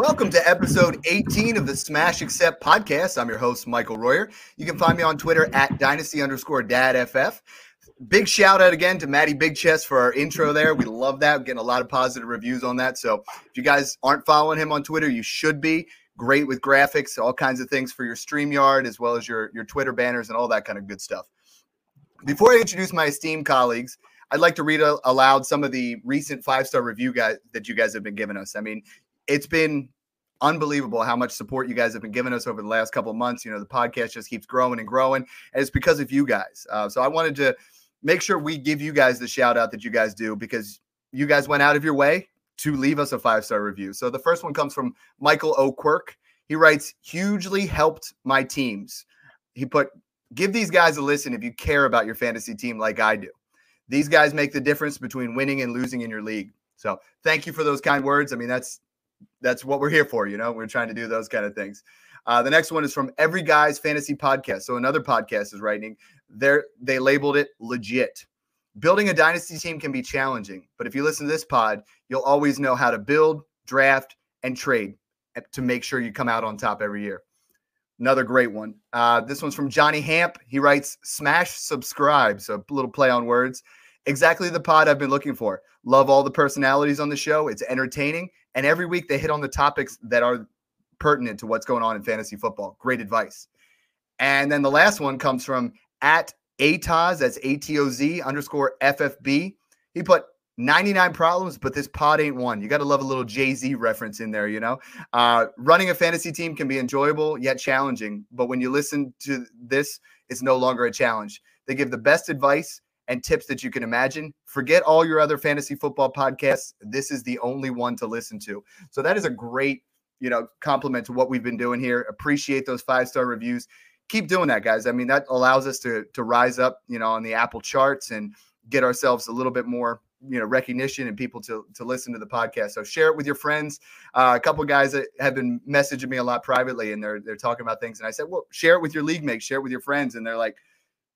[0.00, 3.20] Welcome to episode 18 of the Smash Accept podcast.
[3.20, 4.30] I'm your host, Michael Royer.
[4.56, 7.42] You can find me on Twitter at dynasty underscore dad FF.
[8.08, 10.74] Big shout out again to Maddie Big Chest for our intro there.
[10.74, 11.36] We love that.
[11.36, 12.96] We're getting a lot of positive reviews on that.
[12.96, 15.86] So if you guys aren't following him on Twitter, you should be.
[16.16, 19.66] Great with graphics, all kinds of things for your StreamYard, as well as your, your
[19.66, 21.28] Twitter banners and all that kind of good stuff.
[22.24, 23.98] Before I introduce my esteemed colleagues,
[24.30, 27.74] I'd like to read aloud some of the recent five star review guys that you
[27.74, 28.56] guys have been giving us.
[28.56, 28.82] I mean,
[29.26, 29.88] it's been
[30.42, 33.44] unbelievable how much support you guys have been giving us over the last couple months.
[33.44, 36.66] You know, the podcast just keeps growing and growing, and it's because of you guys.
[36.70, 37.56] Uh, so I wanted to
[38.02, 40.80] make sure we give you guys the shout out that you guys do because
[41.12, 43.92] you guys went out of your way to leave us a five star review.
[43.92, 46.16] So the first one comes from Michael O'Quirk.
[46.46, 49.06] He writes, hugely helped my teams.
[49.54, 49.88] He put,
[50.34, 53.30] give these guys a listen if you care about your fantasy team like I do.
[53.88, 56.52] These guys make the difference between winning and losing in your league.
[56.76, 58.32] So thank you for those kind words.
[58.32, 58.80] I mean, that's
[59.40, 60.26] that's what we're here for.
[60.26, 61.82] You know, we're trying to do those kind of things.
[62.26, 64.62] Uh, the next one is from Every Guy's Fantasy Podcast.
[64.62, 65.96] So another podcast is writing.
[66.28, 68.26] There, they labeled it legit.
[68.78, 72.22] Building a dynasty team can be challenging, but if you listen to this pod, you'll
[72.22, 74.94] always know how to build, draft, and trade
[75.52, 77.22] to make sure you come out on top every year.
[77.98, 78.74] Another great one.
[78.92, 80.38] Uh, this one's from Johnny Hamp.
[80.46, 83.62] He writes, "Smash subscribe." So a little play on words.
[84.06, 85.60] Exactly the pod I've been looking for.
[85.84, 87.48] Love all the personalities on the show.
[87.48, 90.46] It's entertaining and every week they hit on the topics that are
[90.98, 92.76] pertinent to what's going on in fantasy football.
[92.78, 93.48] Great advice.
[94.18, 95.72] And then the last one comes from
[96.02, 99.54] at ATOZ, that's A-T-O-Z underscore FFB.
[99.94, 100.24] He put
[100.58, 102.60] 99 problems, but this pod ain't one.
[102.60, 104.78] You got to love a little Jay Z reference in there, you know?
[105.12, 109.46] Uh, running a fantasy team can be enjoyable yet challenging, but when you listen to
[109.58, 111.42] this, it's no longer a challenge.
[111.66, 114.32] They give the best advice and tips that you can imagine.
[114.44, 116.74] Forget all your other fantasy football podcasts.
[116.80, 118.62] This is the only one to listen to.
[118.90, 119.82] So that is a great,
[120.20, 122.02] you know, compliment to what we've been doing here.
[122.08, 123.66] Appreciate those five star reviews.
[124.08, 124.86] Keep doing that, guys.
[124.86, 128.12] I mean, that allows us to to rise up, you know, on the Apple charts
[128.12, 128.32] and
[128.68, 132.18] get ourselves a little bit more you know recognition and people to to listen to
[132.18, 133.80] the podcast so share it with your friends
[134.12, 137.36] uh, a couple guys that have been messaging me a lot privately and they're they're
[137.36, 139.62] talking about things and i said well share it with your league mates share it
[139.62, 140.58] with your friends and they're like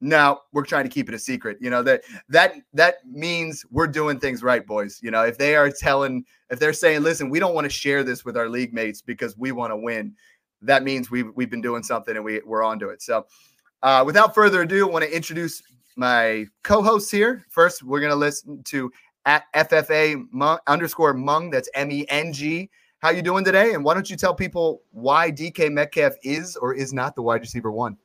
[0.01, 1.59] no, we're trying to keep it a secret.
[1.61, 5.01] You know that that that means we're doing things right, boys.
[5.03, 8.03] You know, if they are telling, if they're saying, listen, we don't want to share
[8.03, 10.15] this with our league mates because we want to win,
[10.63, 13.03] that means we've we've been doing something and we we're onto it.
[13.03, 13.27] So,
[13.83, 15.63] uh, without further ado, I want to introduce
[15.97, 17.45] my co-hosts here.
[17.49, 18.91] First, we're gonna listen to
[19.27, 21.51] at FFA Meng, underscore Meng.
[21.51, 22.69] That's M E N G.
[22.99, 23.75] How you doing today?
[23.75, 27.43] And why don't you tell people why DK Metcalf is or is not the wide
[27.43, 27.97] receiver one?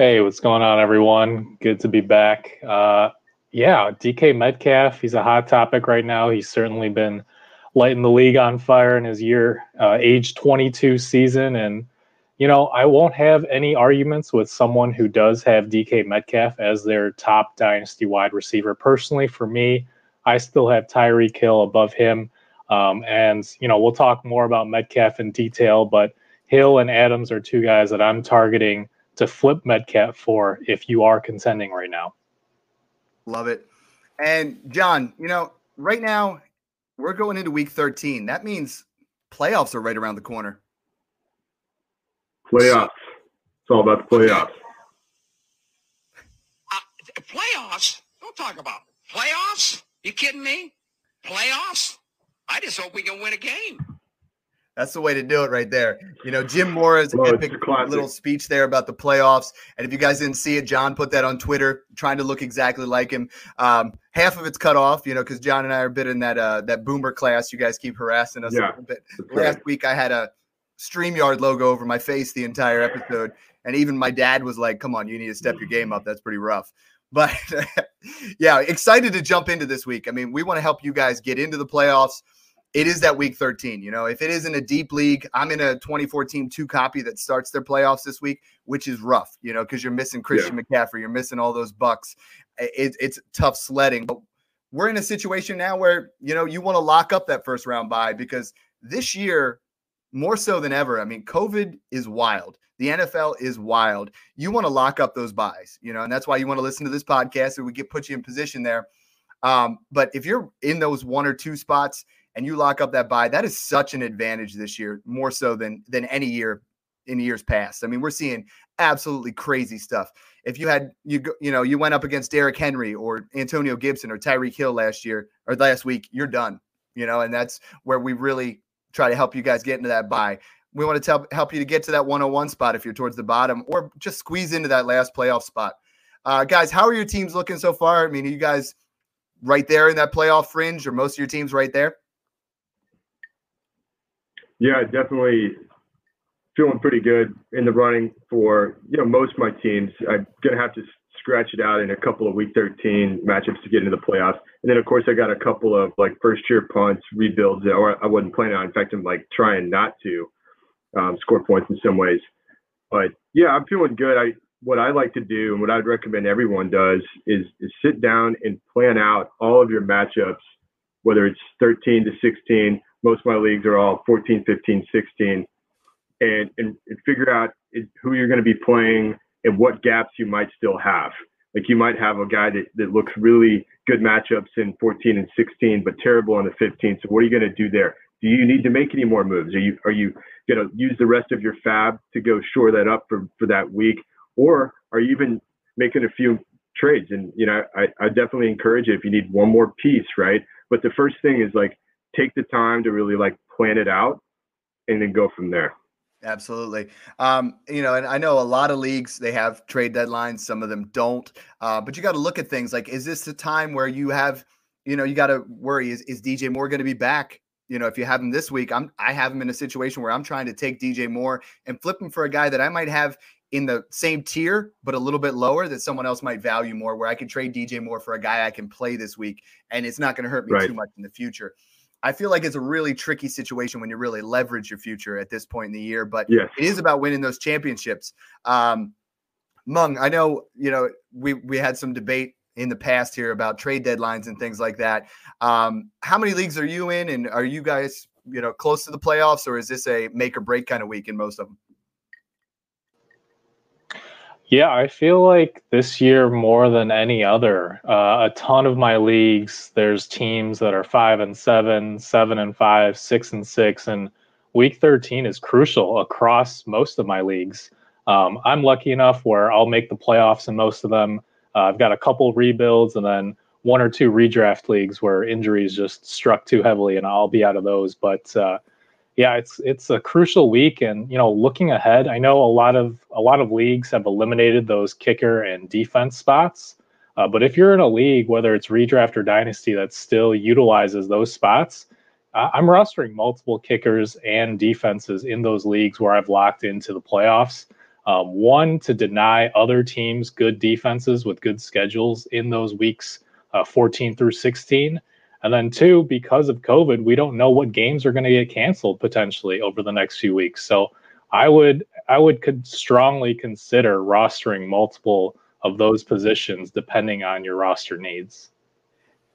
[0.00, 1.58] Hey, what's going on, everyone?
[1.60, 2.56] Good to be back.
[2.66, 3.10] Uh,
[3.52, 6.30] yeah, DK Metcalf, he's a hot topic right now.
[6.30, 7.22] He's certainly been
[7.74, 11.54] lighting the league on fire in his year, uh, age 22 season.
[11.54, 11.84] And,
[12.38, 16.82] you know, I won't have any arguments with someone who does have DK Metcalf as
[16.82, 18.74] their top dynasty wide receiver.
[18.74, 19.86] Personally, for me,
[20.24, 22.30] I still have Tyreek Hill above him.
[22.70, 26.14] Um, and, you know, we'll talk more about Metcalf in detail, but
[26.46, 31.02] Hill and Adams are two guys that I'm targeting– to flip Metcalf for if you
[31.02, 32.14] are contending right now.
[33.26, 33.66] Love it.
[34.22, 36.40] And John, you know, right now
[36.98, 38.26] we're going into week 13.
[38.26, 38.84] That means
[39.30, 40.60] playoffs are right around the corner.
[42.50, 42.88] Playoffs.
[43.62, 44.50] It's all about the playoffs.
[46.72, 48.00] Uh, playoffs?
[48.20, 48.80] Don't talk about
[49.12, 49.82] playoffs.
[50.02, 50.72] You kidding me?
[51.24, 51.98] Playoffs?
[52.48, 53.99] I just hope we can win a game.
[54.76, 55.98] That's the way to do it right there.
[56.24, 57.52] You know, Jim Mora's oh, epic
[57.88, 59.52] little speech there about the playoffs.
[59.76, 62.40] And if you guys didn't see it, John put that on Twitter, trying to look
[62.40, 63.28] exactly like him.
[63.58, 66.06] Um, half of it's cut off, you know, because John and I are a bit
[66.06, 67.52] in that uh, that boomer class.
[67.52, 69.04] You guys keep harassing us yeah, a little bit.
[69.32, 70.30] Last week I had a
[70.78, 73.32] StreamYard logo over my face the entire episode.
[73.64, 76.04] And even my dad was like, come on, you need to step your game up.
[76.04, 76.72] That's pretty rough.
[77.12, 77.34] But
[78.38, 80.06] yeah, excited to jump into this week.
[80.06, 82.22] I mean, we want to help you guys get into the playoffs
[82.72, 83.82] it is that week 13.
[83.82, 87.18] You know, if it isn't a deep league, I'm in a 2014 two copy that
[87.18, 90.62] starts their playoffs this week, which is rough, you know, because you're missing Christian yeah.
[90.62, 92.14] McCaffrey, you're missing all those bucks.
[92.58, 94.06] It, it's tough sledding.
[94.06, 94.18] But
[94.72, 97.66] we're in a situation now where, you know, you want to lock up that first
[97.66, 98.52] round bye because
[98.82, 99.60] this year,
[100.12, 102.58] more so than ever, I mean, COVID is wild.
[102.78, 104.10] The NFL is wild.
[104.36, 106.62] You want to lock up those byes, you know, and that's why you want to
[106.62, 108.86] listen to this podcast and we get put you in position there.
[109.42, 113.08] Um, but if you're in those one or two spots and you lock up that
[113.08, 116.62] bye, that is such an advantage this year, more so than than any year
[117.06, 117.84] in years past.
[117.84, 118.46] I mean, we're seeing
[118.78, 120.10] absolutely crazy stuff.
[120.44, 124.10] If you had you you know you went up against Derrick Henry or Antonio Gibson
[124.10, 126.60] or Tyreek Hill last year or last week, you're done.
[126.94, 128.60] You know, and that's where we really
[128.92, 130.38] try to help you guys get into that bye.
[130.72, 133.16] We want to tell, help you to get to that 101 spot if you're towards
[133.16, 135.74] the bottom, or just squeeze into that last playoff spot.
[136.24, 138.06] Uh, guys, how are your teams looking so far?
[138.06, 138.74] I mean, are you guys
[139.42, 141.96] right there in that playoff fringe, or most of your teams right there?
[144.60, 145.52] Yeah, definitely
[146.56, 149.90] feeling pretty good in the running for you know most of my teams.
[150.08, 150.82] I'm gonna have to
[151.18, 154.38] scratch it out in a couple of week 13 matchups to get into the playoffs,
[154.62, 158.02] and then of course I got a couple of like first year punts rebuilds, or
[158.04, 158.66] I wasn't planning on.
[158.66, 160.30] In fact, I'm like trying not to
[160.98, 162.20] um, score points in some ways.
[162.90, 164.18] But yeah, I'm feeling good.
[164.18, 164.32] I
[164.62, 168.36] what I like to do and what I'd recommend everyone does is is sit down
[168.42, 170.44] and plan out all of your matchups,
[171.02, 172.80] whether it's 13 to 16.
[173.02, 175.46] Most of my leagues are all 14, 15, 16
[176.20, 177.50] and, and, and figure out
[178.02, 181.12] who you're going to be playing and what gaps you might still have.
[181.54, 185.28] Like you might have a guy that, that looks really good matchups in 14 and
[185.36, 186.98] 16, but terrible on the 15.
[187.02, 187.96] So what are you going to do there?
[188.22, 189.54] Do you need to make any more moves?
[189.54, 190.12] Are you are you
[190.48, 193.46] going to use the rest of your FAAB to go shore that up for, for
[193.46, 193.96] that week,
[194.36, 195.40] or are you even
[195.78, 196.38] making a few
[196.76, 197.06] trades?
[197.10, 200.42] And you know, I, I definitely encourage it if you need one more piece, right?
[200.68, 201.78] But the first thing is like
[202.16, 204.20] take the time to really like plan it out,
[204.88, 205.74] and then go from there.
[206.22, 206.88] Absolutely.
[207.18, 210.62] Um, you know, and I know a lot of leagues they have trade deadlines, some
[210.62, 211.30] of them don't.
[211.60, 214.10] Uh, but you got to look at things like is this the time where you
[214.10, 214.44] have,
[214.84, 217.40] you know, you got to worry is is DJ Moore going to be back?
[217.68, 220.02] You know, if you have him this week, I'm I have him in a situation
[220.02, 222.68] where I'm trying to take DJ Moore and flip him for a guy that I
[222.68, 223.16] might have
[223.52, 226.96] in the same tier, but a little bit lower that someone else might value more,
[226.96, 229.86] where I could trade DJ Moore for a guy I can play this week and
[229.86, 230.68] it's not going to hurt me right.
[230.68, 231.54] too much in the future.
[232.02, 235.28] I feel like it's a really tricky situation when you really leverage your future at
[235.28, 236.48] this point in the year, but yes.
[236.58, 238.14] it is about winning those championships.
[238.44, 238.94] Um,
[239.66, 243.58] Meng, I know you know we we had some debate in the past here about
[243.58, 245.06] trade deadlines and things like that.
[245.40, 248.90] Um, how many leagues are you in, and are you guys you know close to
[248.90, 251.46] the playoffs, or is this a make or break kind of week in most of
[251.46, 251.58] them?
[254.50, 258.96] Yeah, I feel like this year more than any other, uh, a ton of my
[258.96, 264.10] leagues, there's teams that are five and seven, seven and five, six and six, and
[264.52, 267.70] week 13 is crucial across most of my leagues.
[268.08, 271.20] Um, I'm lucky enough where I'll make the playoffs in most of them.
[271.54, 275.76] Uh, I've got a couple rebuilds and then one or two redraft leagues where injuries
[275.76, 277.94] just struck too heavily, and I'll be out of those.
[277.94, 278.58] But uh,
[279.20, 282.74] yeah, it's it's a crucial week, and you know, looking ahead, I know a lot
[282.74, 286.76] of a lot of leagues have eliminated those kicker and defense spots.
[287.18, 291.06] Uh, but if you're in a league, whether it's redraft or dynasty, that still utilizes
[291.06, 291.84] those spots,
[292.32, 297.02] uh, I'm rostering multiple kickers and defenses in those leagues where I've locked into the
[297.02, 297.66] playoffs.
[298.06, 303.18] Um, one to deny other teams good defenses with good schedules in those weeks
[303.52, 304.98] uh, 14 through 16
[305.42, 308.50] and then two, because of COVID, we don't know what games are going to get
[308.50, 310.64] canceled potentially over the next few weeks.
[310.64, 310.88] So
[311.32, 317.56] I would I would could strongly consider rostering multiple of those positions depending on your
[317.56, 318.50] roster needs.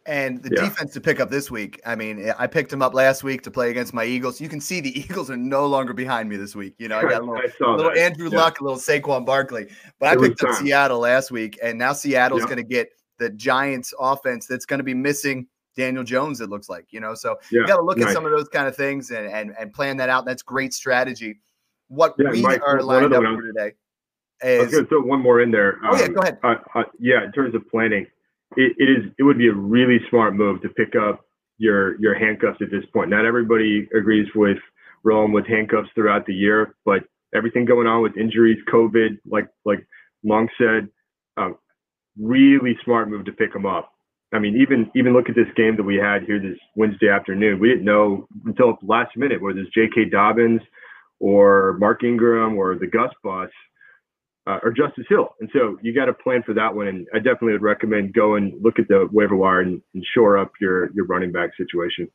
[0.07, 0.65] And the yeah.
[0.65, 1.81] defense to pick up this week.
[1.83, 4.39] I mean, eh, I picked him up last week to play against my Eagles.
[4.39, 6.75] You can see the Eagles are no longer behind me this week.
[6.77, 7.25] You know, I got a
[7.59, 8.38] little, little Andrew yeah.
[8.38, 9.67] Luck, a little Saquon Barkley.
[10.00, 10.63] But it I picked up time.
[10.63, 12.45] Seattle last week, and now Seattle's yeah.
[12.45, 16.70] going to get the Giants offense that's going to be missing Daniel Jones, it looks
[16.70, 17.13] like, you know.
[17.13, 18.10] So yeah, you got to look nice.
[18.10, 20.25] at some of those kind of things and, and and plan that out.
[20.25, 21.39] That's great strategy.
[21.88, 23.74] What yeah, we Mike, are lined up for today
[24.41, 24.60] is.
[24.60, 25.79] I was going to throw one more in there.
[25.84, 26.38] Oh, um, yeah, go ahead.
[26.44, 28.05] Uh, uh, yeah, in terms of planning,
[28.58, 31.25] it, it is it would be a really smart move to pick up
[31.58, 33.10] your your handcuffs at this point.
[33.10, 34.58] Not everybody agrees with
[35.03, 37.03] rolling with handcuffs throughout the year, but
[37.36, 39.86] everything going on with injuries, COVID, like like
[40.24, 40.89] Long said,
[41.38, 41.58] um,
[42.20, 43.91] really smart move to pick them up.
[44.34, 47.60] I mean, even even look at this game that we had here this Wednesday afternoon.
[47.60, 50.10] We didn't know until the last minute whether it's J.K.
[50.10, 50.62] Dobbins
[51.20, 53.50] or Mark Ingram or the Gus Bus
[54.48, 55.29] uh, or Justice Hill.
[55.39, 56.88] And so you got to plan for that one.
[56.88, 60.38] And I definitely would recommend go and look at the waiver wire and, and shore
[60.38, 62.10] up your your running back situation.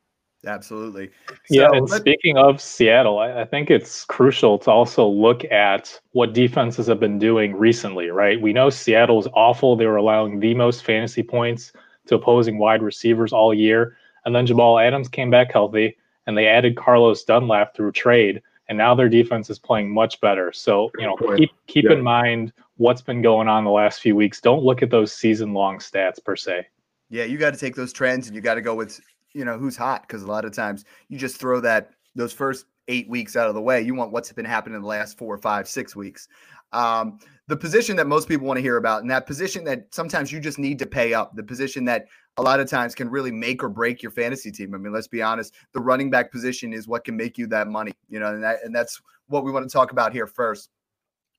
[0.46, 1.10] Absolutely.
[1.28, 1.68] So, yeah.
[1.72, 6.86] And speaking of Seattle, I, I, think it's crucial to also look at what defenses
[6.86, 8.40] have been doing recently, right?
[8.40, 9.76] We know Seattle's awful.
[9.76, 11.72] They were allowing the most fantasy points
[12.10, 13.96] to opposing wide receivers all year.
[14.26, 18.42] And then Jamal Adams came back healthy, and they added Carlos Dunlap through trade.
[18.70, 20.52] and now their defense is playing much better.
[20.52, 21.92] So, you know, keep keep yeah.
[21.92, 24.40] in mind what's been going on the last few weeks.
[24.40, 26.68] Don't look at those season long stats per se.
[27.10, 29.00] Yeah, you got to take those trends and you got to go with,
[29.32, 32.66] you know, who's hot because a lot of times you just throw that those first
[32.86, 33.82] eight weeks out of the way.
[33.82, 36.28] You want what's been happening in the last four, five, six weeks.
[36.72, 37.18] Um,
[37.50, 40.38] the position that most people want to hear about, and that position that sometimes you
[40.38, 43.64] just need to pay up, the position that a lot of times can really make
[43.64, 44.72] or break your fantasy team.
[44.72, 47.66] I mean, let's be honest, the running back position is what can make you that
[47.66, 50.70] money, you know, and, that, and that's what we want to talk about here first.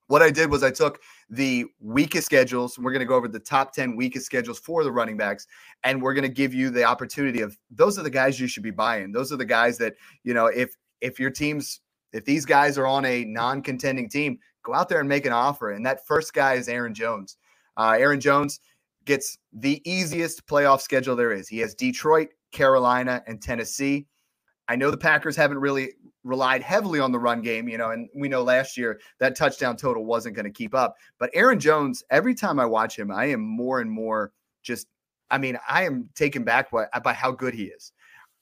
[0.07, 0.99] What I did was I took
[1.29, 2.77] the weakest schedules.
[2.77, 5.47] We're going to go over the top 10 weakest schedules for the running backs.
[5.85, 8.63] And we're going to give you the opportunity of those are the guys you should
[8.63, 9.13] be buying.
[9.13, 9.93] Those are the guys that,
[10.25, 11.79] you know, if if your team's
[12.11, 15.71] if these guys are on a non-contending team, go out there and make an offer.
[15.71, 17.37] And that first guy is Aaron Jones.
[17.77, 18.59] Uh, Aaron Jones
[19.05, 21.47] gets the easiest playoff schedule there is.
[21.47, 24.07] He has Detroit, Carolina, and Tennessee.
[24.67, 28.07] I know the Packers haven't really relied heavily on the run game, you know, and
[28.15, 30.95] we know last year that touchdown total wasn't going to keep up.
[31.17, 34.87] But Aaron Jones, every time I watch him, I am more and more just,
[35.29, 37.91] I mean, I am taken back by, by how good he is.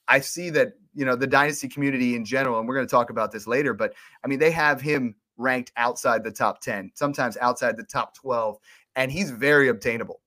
[0.07, 3.11] I see that, you know, the dynasty community in general, and we're going to talk
[3.11, 7.37] about this later, but I mean, they have him ranked outside the top 10, sometimes
[7.37, 8.57] outside the top 12,
[8.95, 10.21] and he's very obtainable.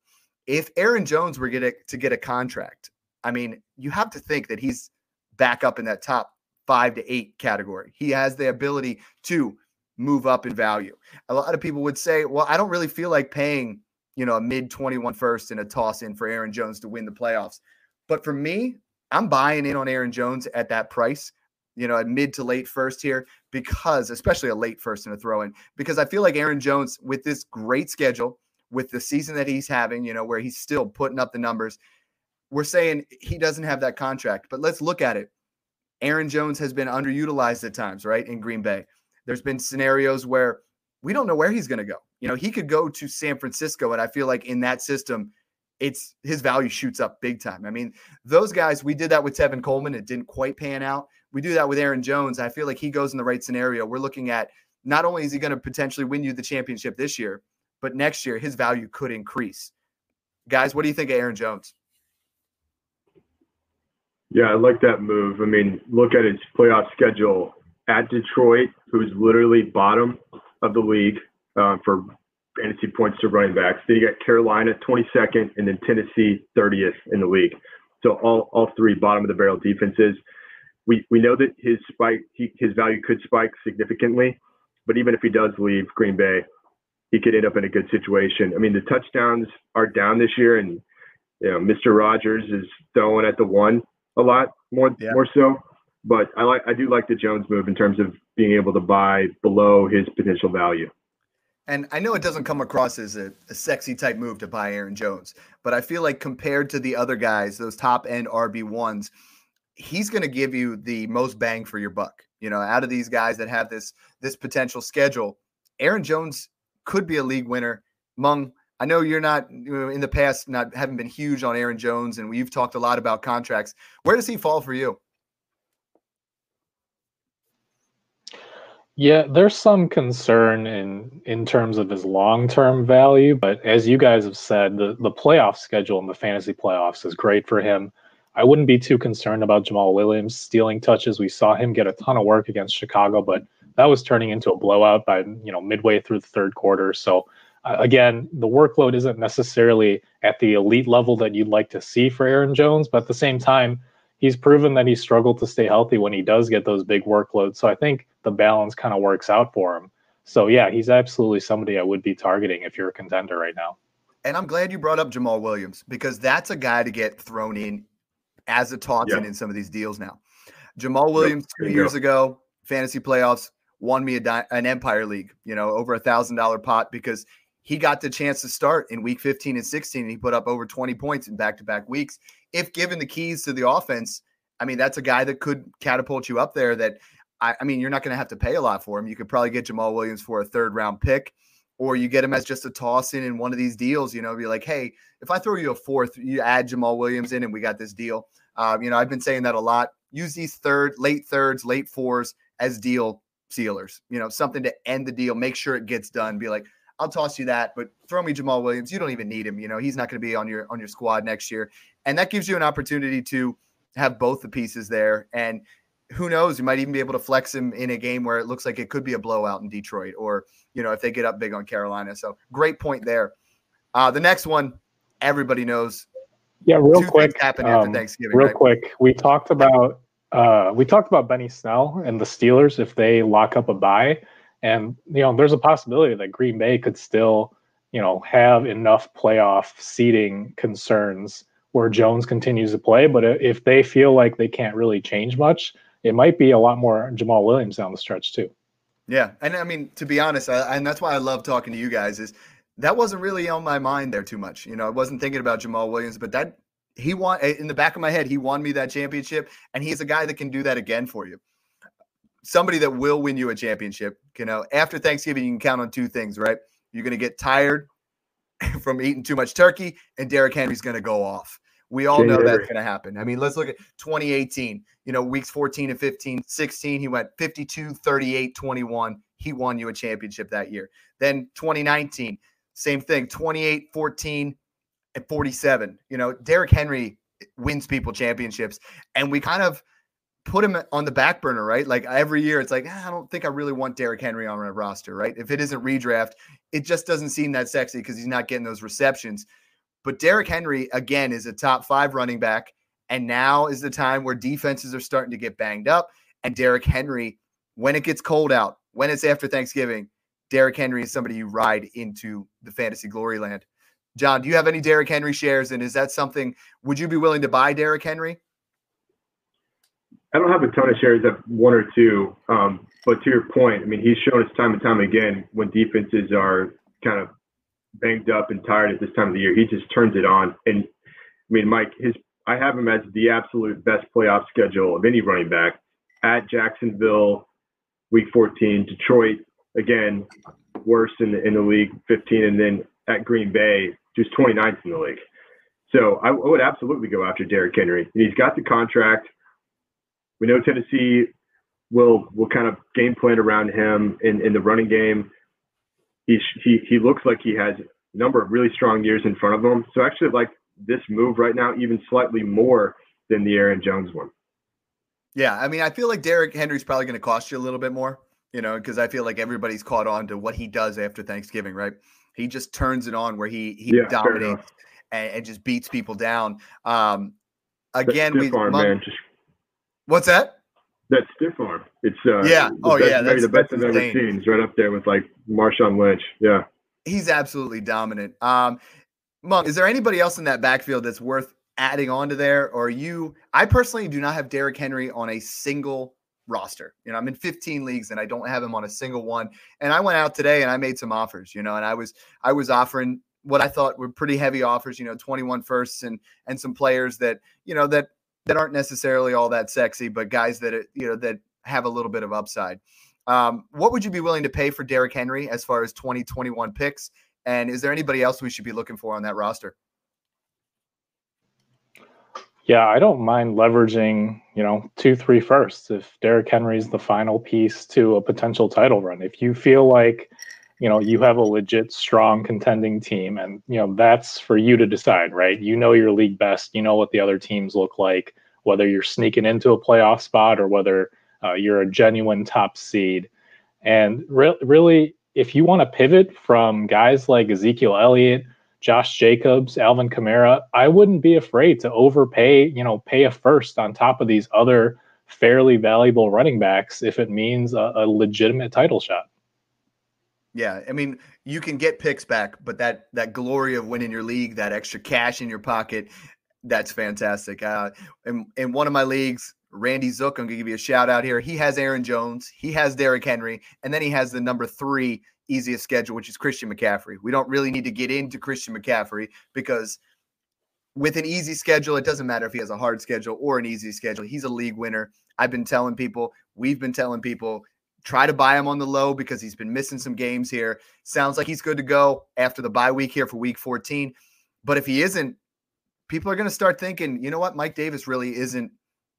[0.47, 2.91] If Aaron Jones were get to get a contract,
[3.23, 4.91] I mean, you have to think that he's
[5.37, 6.33] back up in that top
[6.67, 7.93] five to eight category.
[7.95, 9.57] He has the ability to
[9.99, 10.97] move up in value.
[11.29, 13.81] A lot of people would say, well, I don't really feel like paying,
[14.17, 17.05] you know, a mid 21 first and a toss in for Aaron Jones to win
[17.05, 17.61] the playoffs.
[18.09, 18.77] But for me,
[19.11, 21.33] I'm buying in on Aaron Jones at that price
[21.77, 25.19] you know, a mid to late first here because, especially a late first and a
[25.19, 28.39] throw in, because I feel like Aaron Jones, with this great schedule,
[28.71, 31.79] with the season that he's having, you know, where he's still putting up the numbers,
[32.51, 34.49] we're saying he doesn't have that contract.
[34.51, 35.31] But let's look at it.
[36.01, 38.85] Aaron Jones has been underutilized at times, right, in Green Bay.
[39.25, 40.61] There's been scenarios where
[41.03, 41.97] we don't know where he's going to go.
[42.21, 45.33] You know, he could go to San Francisco, and I feel like in that system,
[45.81, 47.65] it's his value shoots up big time.
[47.65, 47.93] I mean,
[48.25, 49.95] those guys, we did that with Tevin Coleman.
[49.95, 52.39] It didn't quite pan out we do that with Aaron Jones.
[52.39, 53.87] I feel like he goes in the right scenario.
[53.87, 54.51] We're looking at
[54.85, 57.43] not only is he going to potentially win you the championship this year,
[57.81, 59.73] but next year his value could increase.
[60.49, 61.75] Guys, what do you think of Aaron Jones?
[64.31, 65.41] Yeah, I like that move.
[65.41, 67.53] I mean, look at his playoff schedule
[67.89, 70.19] at Detroit, who's literally bottom
[70.63, 71.19] of the league
[71.57, 72.05] uh, for
[72.61, 73.81] fantasy points to running backs.
[73.87, 77.55] Then you got Carolina 22nd, and then Tennessee 30th in the league.
[78.03, 80.17] So all all three bottom of the barrel defenses
[80.87, 84.39] we we know that his spike he, his value could spike significantly,
[84.87, 86.41] but even if he does leave Green Bay,
[87.11, 88.53] he could end up in a good situation.
[88.55, 90.81] I mean, the touchdowns are down this year, and
[91.41, 91.97] you know, Mr.
[91.97, 93.83] Rodgers is throwing at the one
[94.19, 95.11] a lot more yeah.
[95.13, 95.57] more so.
[96.05, 98.81] But I like I do like the Jones move in terms of being able to
[98.81, 100.91] buy below his potential value.
[101.69, 104.73] And I know it doesn't come across as a, a, sexy type move to buy
[104.73, 108.65] Aaron Jones, but I feel like compared to the other guys, those top end RB
[108.65, 109.13] ones,
[109.75, 112.23] he's going to give you the most bang for your buck.
[112.41, 115.39] You know, out of these guys that have this this potential schedule,
[115.79, 116.49] Aaron Jones
[116.85, 117.83] could be a league winner.
[118.17, 121.57] Meng, I know you're not you know, in the past not haven't been huge on
[121.57, 123.75] Aaron Jones, and we've talked a lot about contracts.
[124.03, 124.99] Where does he fall for you?
[128.97, 133.97] Yeah, there's some concern in in terms of his long term value, but as you
[133.97, 137.93] guys have said, the the playoff schedule in the fantasy playoffs is great for him.
[138.35, 141.19] I wouldn't be too concerned about Jamaal Williams stealing touches.
[141.21, 143.45] We saw him get a ton of work against Chicago, but
[143.77, 146.93] that was turning into a blowout by you know midway through the third quarter.
[146.93, 147.27] So
[147.65, 152.09] uh, again, the workload isn't necessarily at the elite level that you'd like to see
[152.09, 153.81] for Aaron Jones, but at the same time,
[154.19, 157.57] he's proven that he struggled to stay healthy when he does get those big workloads.
[157.57, 159.91] So I think the balance kind of works out for him.
[160.25, 163.77] So yeah, he's absolutely somebody I would be targeting if you're a contender right now.
[164.25, 167.57] And I'm glad you brought up Jamaal Williams because that's a guy to get thrown
[167.57, 167.85] in
[168.47, 169.29] as a Taunton yeah.
[169.29, 170.19] in some of these deals now.
[170.79, 171.69] Jamaal Williams yep.
[171.69, 171.99] two years go.
[171.99, 176.59] ago, fantasy playoffs, won me a, an Empire League, you know, over a thousand dollar
[176.59, 177.27] pot because
[177.63, 180.47] he got the chance to start in week 15 and 16 and he put up
[180.47, 182.19] over 20 points in back-to-back weeks.
[182.53, 184.23] If given the keys to the offense,
[184.59, 186.99] I mean, that's a guy that could catapult you up there that
[187.41, 189.07] I, I mean, you're not going to have to pay a lot for him.
[189.07, 191.33] You could probably get jamaal Williams for a third round pick
[191.79, 194.23] or you get him as just a toss in in one of these deals, you
[194.23, 197.43] know, be like, hey, if I throw you a fourth, you add Jamaal Williams in
[197.43, 198.29] and we got this deal.
[198.57, 199.91] Um, you know, I've been saying that a lot.
[200.11, 205.07] Use these third, late thirds, late fours as deal sealers, you know, something to end
[205.07, 206.39] the deal, make sure it gets done.
[206.39, 206.67] Be like,
[206.99, 208.93] I'll toss you that, but throw me Jamaal Williams.
[208.93, 209.59] You don't even need him.
[209.59, 211.71] You know, he's not going to be on your on your squad next year.
[212.05, 213.57] And that gives you an opportunity to
[213.97, 215.27] have both the pieces there.
[215.33, 215.63] And
[216.13, 216.59] who knows?
[216.59, 218.79] You might even be able to flex him in a game where it looks like
[218.79, 221.55] it could be a blowout in Detroit, or you know if they get up big
[221.55, 222.15] on Carolina.
[222.15, 223.33] So great point there.
[223.95, 224.75] Uh, the next one,
[225.21, 226.07] everybody knows.
[226.65, 227.41] Yeah, real quick.
[227.41, 228.37] Happen after um, Thanksgiving.
[228.37, 228.57] Real right?
[228.57, 230.01] quick, we talked about
[230.33, 234.21] uh, we talked about Benny Snell and the Steelers if they lock up a bye,
[234.63, 237.57] and you know there's a possibility that Green Bay could still
[237.93, 243.07] you know have enough playoff seeding concerns where Jones continues to play.
[243.07, 245.75] But if they feel like they can't really change much,
[246.05, 248.51] it might be a lot more Jamaal Williams down the stretch too.
[249.09, 251.79] Yeah, and I mean to be honest, I, and that's why I love talking to
[251.79, 252.35] you guys is
[252.79, 254.67] that wasn't really on my mind there too much.
[254.67, 256.59] You know, I wasn't thinking about Jamaal Williams, but that
[256.97, 259.83] he want eh, in the back of my head, he won me that championship, and
[259.83, 261.39] he's a guy that can do that again for you.
[262.45, 264.19] Somebody that will win you a championship.
[264.39, 266.59] You know, after Thanksgiving, you can count on two things, right?
[266.93, 267.87] You're going to get tired
[268.81, 271.59] from eating too much turkey, and Derrick Henry's going to go off.
[271.93, 273.19] We all know that's going to happen.
[273.19, 277.29] I mean, let's look at 2018, you know, weeks 14 and 15, 16, he went
[277.37, 279.23] 52, 38, 21.
[279.37, 280.89] He won you a championship that year.
[281.21, 282.39] Then 2019,
[282.73, 284.57] same thing, 28, 14,
[285.15, 285.99] and 47.
[286.09, 287.19] You know, Derrick Henry
[287.59, 288.79] wins people championships.
[289.15, 289.83] And we kind of
[290.47, 291.87] put him on the back burner, right?
[291.87, 294.59] Like every year, it's like, ah, I don't think I really want Derrick Henry on
[294.59, 295.35] a roster, right?
[295.37, 296.33] If it isn't redraft,
[296.73, 299.45] it just doesn't seem that sexy because he's not getting those receptions.
[300.05, 302.73] But Derrick Henry, again, is a top five running back.
[303.09, 306.09] And now is the time where defenses are starting to get banged up.
[306.45, 307.39] And Derrick Henry,
[307.75, 310.09] when it gets cold out, when it's after Thanksgiving,
[310.51, 313.65] Derrick Henry is somebody you ride into the fantasy glory land.
[314.17, 315.73] John, do you have any Derrick Henry shares?
[315.73, 316.55] And is that something,
[316.85, 318.39] would you be willing to buy Derrick Henry?
[320.35, 322.37] I don't have a ton of shares of one or two.
[322.49, 325.71] Um, but to your point, I mean, he's shown us time and time again when
[325.71, 327.29] defenses are kind of
[327.95, 330.55] banged up and tired at this time of the year, he just turns it on.
[330.67, 332.15] And I mean, Mike, his
[332.47, 335.81] I have him as the absolute best playoff schedule of any running back
[336.25, 337.49] at Jacksonville,
[338.11, 339.39] week 14, Detroit,
[339.77, 340.27] again,
[340.85, 344.91] worse in the, in the league, 15, and then at Green Bay, just 29th in
[344.91, 345.19] the league.
[345.95, 348.09] So I, I would absolutely go after Derrick Henry.
[348.15, 349.29] And He's got the contract.
[350.41, 351.27] We know Tennessee
[351.91, 355.31] will will kind of game plan around him in, in the running game.
[356.27, 357.75] He, he he looks like he has
[358.15, 359.85] number of really strong years in front of them.
[359.95, 360.51] So actually, like
[360.87, 362.97] this move right now, even slightly more
[363.29, 364.31] than the Aaron Jones one.
[365.35, 367.79] Yeah, I mean, I feel like Derrick Henry's probably going to cost you a little
[367.79, 368.21] bit more,
[368.53, 371.75] you know, because I feel like everybody's caught on to what he does after Thanksgiving,
[371.75, 371.95] right?
[372.35, 374.71] He just turns it on where he he yeah, dominates
[375.11, 376.59] and, and, just beats people down.
[376.85, 377.35] Um,
[377.95, 379.17] again, we arm, man, just,
[380.07, 380.59] what's that?
[381.11, 381.85] That stiff arm.
[382.03, 382.71] It's uh, yeah.
[382.85, 384.39] Oh best, yeah, that's the best I've ever seen.
[384.39, 386.23] It's right up there with like Marshawn Lynch.
[386.41, 386.65] Yeah,
[387.05, 388.35] he's absolutely dominant.
[388.43, 388.79] Um,
[389.43, 392.71] Meng, is there anybody else in that backfield that's worth adding on to there?
[392.71, 393.35] Or you?
[393.53, 396.15] I personally do not have Derrick Henry on a single
[396.47, 396.95] roster.
[397.05, 399.51] You know, I'm in 15 leagues and I don't have him on a single one.
[399.81, 402.15] And I went out today and I made some offers, you know, and I was
[402.43, 406.21] I was offering what I thought were pretty heavy offers, you know, 21 firsts and
[406.47, 408.09] and some players that, you know, that
[408.47, 412.11] that aren't necessarily all that sexy, but guys that you know that have a little
[412.11, 412.81] bit of upside.
[413.27, 416.73] Um, what would you be willing to pay for Derrick Henry as far as 2021
[416.73, 417.11] picks?
[417.47, 419.77] And is there anybody else we should be looking for on that roster?
[422.65, 427.41] Yeah, I don't mind leveraging, you know, two, three firsts if Derrick Henry's the final
[427.41, 429.21] piece to a potential title run.
[429.21, 430.31] If you feel like,
[430.79, 434.77] you know, you have a legit strong contending team and, you know, that's for you
[434.77, 435.59] to decide, right?
[435.59, 439.03] You know your league best, you know what the other teams look like, whether you're
[439.03, 441.11] sneaking into a playoff spot or whether
[441.43, 443.29] uh, you're a genuine top seed.
[443.83, 448.45] And re- really, if you want to pivot from guys like Ezekiel Elliott,
[448.81, 453.79] Josh Jacobs, Alvin Kamara, I wouldn't be afraid to overpay, you know, pay a first
[453.79, 458.73] on top of these other fairly valuable running backs if it means a, a legitimate
[458.73, 459.29] title shot.
[460.55, 464.23] Yeah, I mean, you can get picks back, but that that glory of winning your
[464.23, 466.09] league, that extra cash in your pocket,
[466.65, 467.63] that's fantastic.
[467.63, 467.91] Uh,
[468.27, 471.09] in, in one of my leagues, Randy Zook, I'm going to give you a shout
[471.09, 471.41] out here.
[471.41, 475.23] He has Aaron Jones, he has Derrick Henry, and then he has the number three
[475.49, 477.17] easiest schedule, which is Christian McCaffrey.
[477.23, 479.99] We don't really need to get into Christian McCaffrey because
[480.95, 483.67] with an easy schedule, it doesn't matter if he has a hard schedule or an
[483.67, 484.25] easy schedule.
[484.25, 485.11] He's a league winner.
[485.39, 487.63] I've been telling people, we've been telling people,
[488.05, 490.81] try to buy him on the low because he's been missing some games here.
[491.05, 494.13] Sounds like he's good to go after the bye week here for week 14.
[494.65, 495.37] But if he isn't,
[496.09, 497.57] people are going to start thinking, you know what?
[497.57, 498.71] Mike Davis really isn't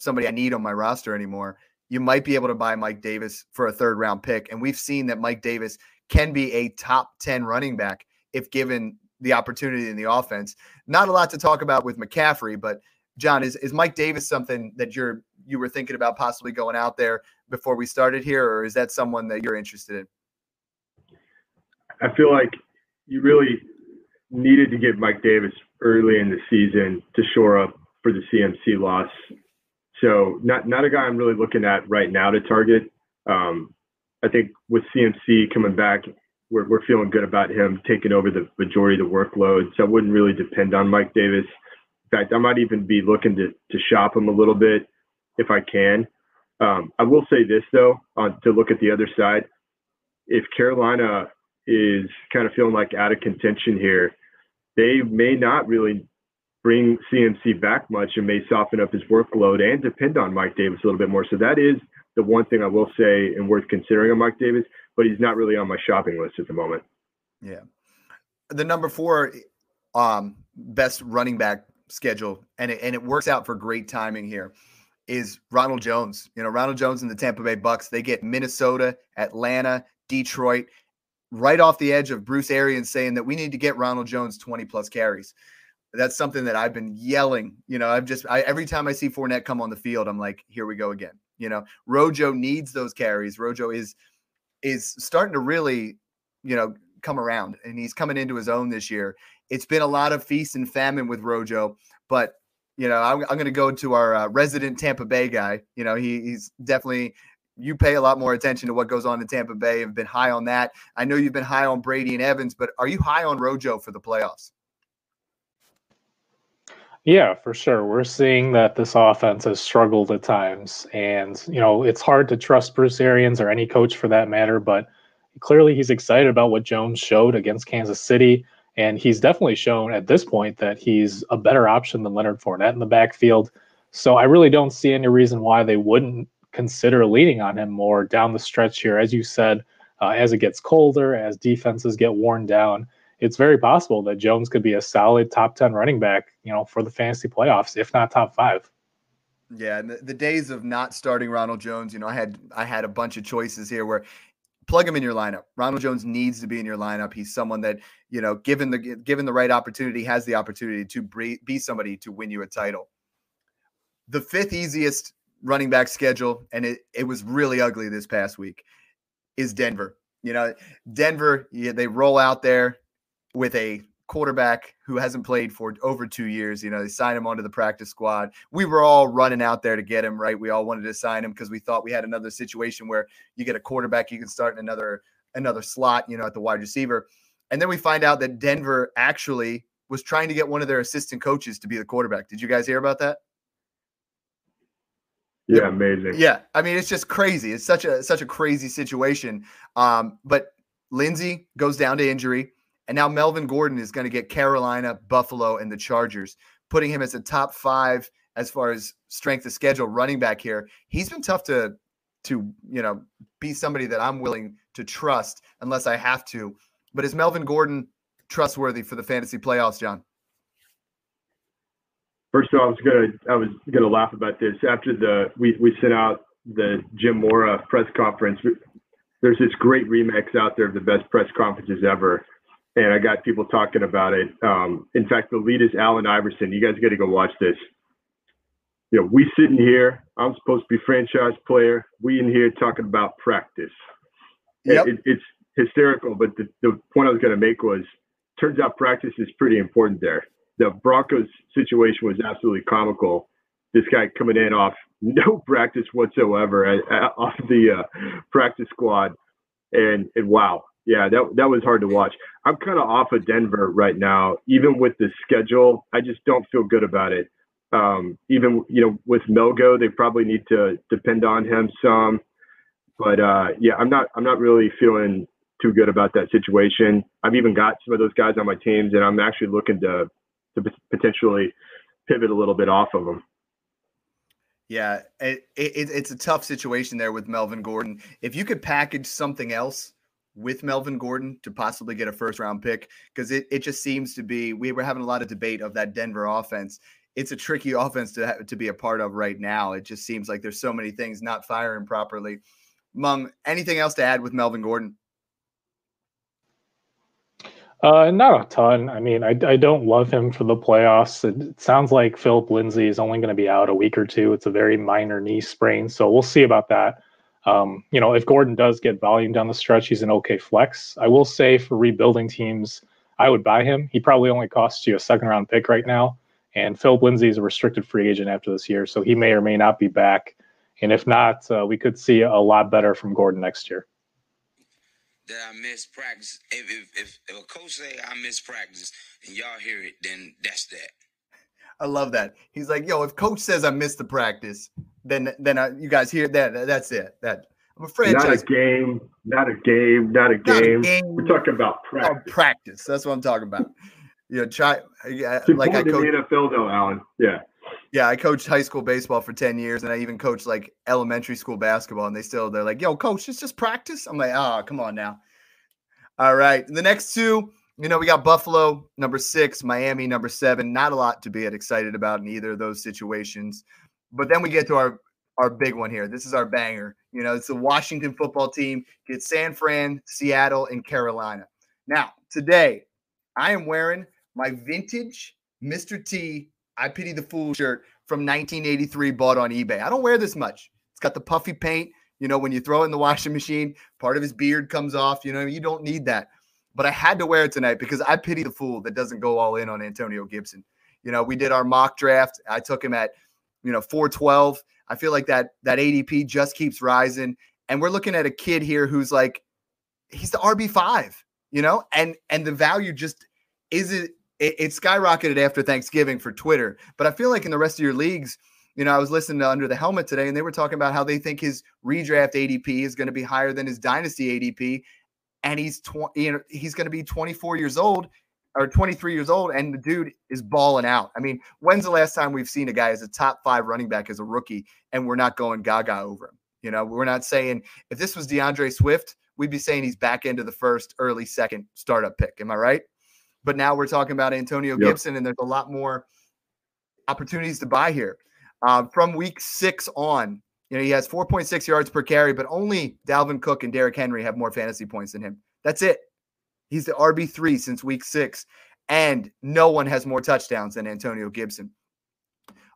[0.03, 1.57] somebody I need on my roster anymore,
[1.89, 4.51] you might be able to buy Mike Davis for a third round pick.
[4.51, 5.77] And we've seen that Mike Davis
[6.09, 10.55] can be a top 10 running back if given the opportunity in the offense.
[10.87, 12.81] Not a lot to talk about with McCaffrey, but
[13.17, 16.95] John, is, is Mike Davis something that you're you were thinking about possibly going out
[16.95, 20.07] there before we started here, or is that someone that you're interested in?
[22.01, 22.49] I feel like
[23.07, 23.61] you really
[24.31, 28.79] needed to get Mike Davis early in the season to shore up for the CMC
[28.79, 29.09] loss.
[30.01, 32.91] So not not a guy I'm really looking at right now to target.
[33.29, 33.73] Um,
[34.23, 36.03] I think with CMC coming back,
[36.49, 39.69] we're we're feeling good about him taking over the majority of the workload.
[39.75, 41.45] So I wouldn't really depend on Mike Davis.
[42.11, 44.87] In fact, I might even be looking to to shop him a little bit
[45.37, 46.07] if I can.
[46.59, 49.45] Um, I will say this though, to look at the other side.
[50.27, 51.25] If Carolina
[51.67, 54.11] is kind of feeling like out of contention here,
[54.77, 56.07] they may not really
[56.63, 60.79] bring CMC back much and may soften up his workload and depend on Mike Davis
[60.83, 61.25] a little bit more.
[61.29, 61.75] So that is
[62.15, 64.63] the one thing I will say and worth considering on Mike Davis,
[64.95, 66.83] but he's not really on my shopping list at the moment.
[67.41, 67.61] Yeah.
[68.49, 69.33] The number four
[69.93, 74.53] um, best running back schedule, and it, and it works out for great timing here,
[75.07, 76.29] is Ronald Jones.
[76.35, 80.67] You know, Ronald Jones and the Tampa Bay Bucks, they get Minnesota, Atlanta, Detroit,
[81.31, 84.37] right off the edge of Bruce Arians saying that we need to get Ronald Jones
[84.37, 85.33] 20 plus carries.
[85.93, 87.55] That's something that I've been yelling.
[87.67, 90.19] You know, I've just I, every time I see Fournette come on the field, I'm
[90.19, 91.13] like, here we go again.
[91.37, 93.37] You know, Rojo needs those carries.
[93.37, 93.95] Rojo is
[94.61, 95.97] is starting to really,
[96.43, 99.15] you know, come around, and he's coming into his own this year.
[99.49, 101.77] It's been a lot of feast and famine with Rojo,
[102.09, 102.33] but
[102.77, 105.61] you know, I'm, I'm going to go to our uh, resident Tampa Bay guy.
[105.75, 107.13] You know, he, he's definitely
[107.55, 109.81] you pay a lot more attention to what goes on in Tampa Bay.
[109.81, 110.71] Have been high on that.
[110.95, 113.77] I know you've been high on Brady and Evans, but are you high on Rojo
[113.77, 114.51] for the playoffs?
[117.05, 117.85] Yeah, for sure.
[117.85, 120.87] We're seeing that this offense has struggled at times.
[120.93, 124.59] And, you know, it's hard to trust Bruce Arians or any coach for that matter,
[124.59, 124.87] but
[125.41, 128.45] clearly he's excited about what Jones showed against Kansas City.
[128.77, 132.73] And he's definitely shown at this point that he's a better option than Leonard Fournette
[132.73, 133.51] in the backfield.
[133.91, 138.05] So I really don't see any reason why they wouldn't consider leaning on him more
[138.05, 138.97] down the stretch here.
[138.97, 139.63] As you said,
[140.01, 142.87] uh, as it gets colder, as defenses get worn down,
[143.23, 146.65] it's very possible that Jones could be a solid top 10 running back, you know,
[146.65, 148.69] for the fantasy playoffs, if not top five.
[149.55, 152.83] Yeah, the, the days of not starting Ronald Jones, you know, I had I had
[152.83, 154.03] a bunch of choices here where
[154.67, 155.43] plug him in your lineup.
[155.55, 157.13] Ronald Jones needs to be in your lineup.
[157.13, 161.37] He's someone that, you know, given the given the right opportunity, has the opportunity to
[161.45, 162.89] be somebody to win you a title.
[164.09, 168.65] The fifth easiest running back schedule, and it, it was really ugly this past week,
[169.37, 169.97] is Denver.
[170.23, 170.53] You know,
[170.91, 172.79] Denver, yeah, they roll out there
[173.33, 176.63] with a quarterback who hasn't played for over two years.
[176.63, 178.31] You know, they signed him onto the practice squad.
[178.51, 180.39] We were all running out there to get him, right?
[180.39, 183.45] We all wanted to sign him because we thought we had another situation where you
[183.45, 185.03] get a quarterback, you can start in another
[185.35, 187.07] another slot, you know, at the wide receiver.
[187.49, 190.79] And then we find out that Denver actually was trying to get one of their
[190.79, 192.29] assistant coaches to be the quarterback.
[192.29, 193.19] Did you guys hear about that?
[195.47, 196.13] Yeah, amazing.
[196.15, 197.51] Yeah, I mean it's just crazy.
[197.51, 199.45] It's such a such a crazy situation.
[199.75, 200.53] Um, but
[200.91, 202.53] Lindsay goes down to injury,
[202.87, 206.37] and now Melvin Gordon is going to get Carolina, Buffalo, and the Chargers,
[206.69, 210.67] putting him as a top five as far as strength of schedule running back here.
[210.87, 211.75] He's been tough to
[212.25, 213.01] to you know
[213.39, 216.55] be somebody that I'm willing to trust unless I have to.
[216.93, 217.87] But is Melvin Gordon
[218.29, 220.03] trustworthy for the fantasy playoffs, John?
[222.31, 225.55] First of all, I was gonna I was gonna laugh about this after the we
[225.59, 228.39] we sent out the Jim Mora press conference.
[229.21, 232.25] There's this great remix out there of the best press conferences ever,
[232.75, 234.29] and I got people talking about it.
[234.43, 236.51] Um, in fact, the lead is Allen Iverson.
[236.51, 237.55] You guys got to go watch this.
[238.91, 240.03] You know, we sitting here.
[240.17, 241.85] I'm supposed to be franchise player.
[242.01, 243.71] We in here talking about practice.
[244.65, 244.87] Yep.
[244.87, 245.23] It, it's
[245.55, 246.15] hysterical.
[246.15, 247.81] But the, the point I was going to make was,
[248.39, 250.23] turns out practice is pretty important there
[250.57, 253.29] the Broncos situation was absolutely comical.
[253.73, 259.13] This guy coming in off no practice whatsoever at, at, off the uh, practice squad,
[259.71, 262.13] and and wow, yeah, that that was hard to watch.
[262.45, 265.85] I'm kind of off of Denver right now, even with the schedule.
[265.93, 267.29] I just don't feel good about it.
[267.71, 272.19] Um, even you know with Melgo, they probably need to depend on him some.
[272.99, 275.27] But uh, yeah, I'm not I'm not really feeling
[275.61, 277.03] too good about that situation.
[277.23, 280.09] I've even got some of those guys on my teams, and I'm actually looking to
[280.55, 281.53] to potentially
[282.07, 283.23] pivot a little bit off of them.
[284.69, 288.01] Yeah, it, it, it's a tough situation there with Melvin Gordon.
[288.21, 289.92] If you could package something else
[290.35, 294.13] with Melvin Gordon to possibly get a first round pick, because it, it just seems
[294.15, 296.79] to be, we were having a lot of debate of that Denver offense.
[297.15, 299.73] It's a tricky offense to, have, to be a part of right now.
[299.73, 302.39] It just seems like there's so many things not firing properly.
[302.93, 304.95] Meng, anything else to add with Melvin Gordon?
[307.83, 308.89] Uh, not a ton.
[308.89, 311.25] I mean, I, I don't love him for the playoffs.
[311.25, 314.05] It, it sounds like Philip Lindsay is only going to be out a week or
[314.05, 314.31] two.
[314.31, 317.03] It's a very minor knee sprain, so we'll see about that.
[317.45, 320.97] Um, you know, if Gordon does get volume down the stretch, he's an okay flex.
[320.99, 322.81] I will say for rebuilding teams,
[323.19, 323.89] I would buy him.
[323.91, 326.17] He probably only costs you a second round pick right now.
[326.55, 329.41] And Philip Lindsay is a restricted free agent after this year, so he may or
[329.41, 330.35] may not be back.
[330.81, 333.87] And if not, uh, we could see a lot better from Gordon next year.
[335.27, 336.39] That I miss practice.
[336.51, 338.91] If, if, if, if a coach say I miss practice
[339.25, 340.91] and y'all hear it, then that's that.
[341.79, 342.35] I love that.
[342.51, 344.69] He's like, yo, if coach says I missed the practice,
[345.03, 346.67] then then I, you guys hear that.
[346.67, 347.15] That's it.
[347.21, 347.45] That
[347.77, 348.23] I'm a franchise.
[348.25, 349.01] Not a game.
[349.25, 350.11] Not a game.
[350.11, 350.81] Not a Not a game.
[350.81, 351.03] game.
[351.07, 352.33] We're talking about Oh, practice.
[352.33, 352.83] practice.
[352.85, 353.69] That's what I'm talking about.
[354.29, 356.05] You know, try yeah, like I coach.
[356.05, 357.01] NFL, though, Alan.
[357.19, 357.39] Yeah.
[357.91, 361.35] Yeah, I coached high school baseball for 10 years and I even coached like elementary
[361.35, 364.63] school basketball and they still they're like, "Yo, coach, it's just practice." I'm like, "Oh,
[364.65, 365.19] come on now."
[366.19, 366.65] All right.
[366.67, 370.71] The next two, you know, we got Buffalo number 6, Miami number 7.
[370.73, 373.63] Not a lot to be excited about in either of those situations.
[374.13, 374.99] But then we get to our
[375.37, 376.07] our big one here.
[376.07, 376.95] This is our banger.
[377.11, 381.47] You know, it's the Washington football team gets San Fran, Seattle, and Carolina.
[381.87, 382.83] Now, today,
[383.35, 386.03] I am wearing my vintage Mr.
[386.03, 389.81] T I Pity the Fool shirt from 1983 bought on eBay.
[389.81, 390.69] I don't wear this much.
[390.91, 391.89] It's got the puffy paint.
[392.19, 395.25] You know, when you throw in the washing machine, part of his beard comes off.
[395.25, 396.29] You know, you don't need that.
[396.75, 399.37] But I had to wear it tonight because I pity the fool that doesn't go
[399.37, 400.63] all in on Antonio Gibson.
[401.03, 402.41] You know, we did our mock draft.
[402.49, 403.11] I took him at,
[403.63, 404.61] you know, 412.
[404.89, 407.35] I feel like that that ADP just keeps rising.
[407.69, 409.41] And we're looking at a kid here who's like,
[410.09, 411.13] he's the RB5,
[411.51, 413.25] you know, and and the value just
[413.71, 416.77] isn't it, it skyrocketed after Thanksgiving for Twitter.
[416.97, 418.37] But I feel like in the rest of your leagues,
[418.75, 420.93] you know, I was listening to Under the Helmet today, and they were talking about
[420.93, 424.83] how they think his redraft ADP is going to be higher than his dynasty ADP,
[425.43, 426.25] and he's twenty.
[426.25, 428.09] You know, he's going to be 24 years old
[428.55, 431.11] or 23 years old, and the dude is balling out.
[431.15, 433.89] I mean, when's the last time we've seen a guy as a top five running
[433.89, 436.37] back as a rookie, and we're not going gaga over him?
[436.61, 440.25] You know, we're not saying if this was D'Andre Swift, we'd be saying he's back
[440.25, 442.33] into the first, early second startup pick.
[442.39, 442.81] Am I right?
[443.43, 444.87] But now we're talking about Antonio Yep.
[444.87, 446.05] Gibson, and there's a lot more
[447.07, 448.17] opportunities to buy here.
[448.65, 452.97] Uh, from week six on, you know, he has 4.6 yards per carry, but only
[453.07, 455.37] Dalvin Cook and Derrick Henry have more fantasy points than him.
[455.63, 455.99] That's it.
[456.73, 458.47] He's the RB3 since week six,
[458.89, 461.69] and no one has more touchdowns than Antonio Gibson.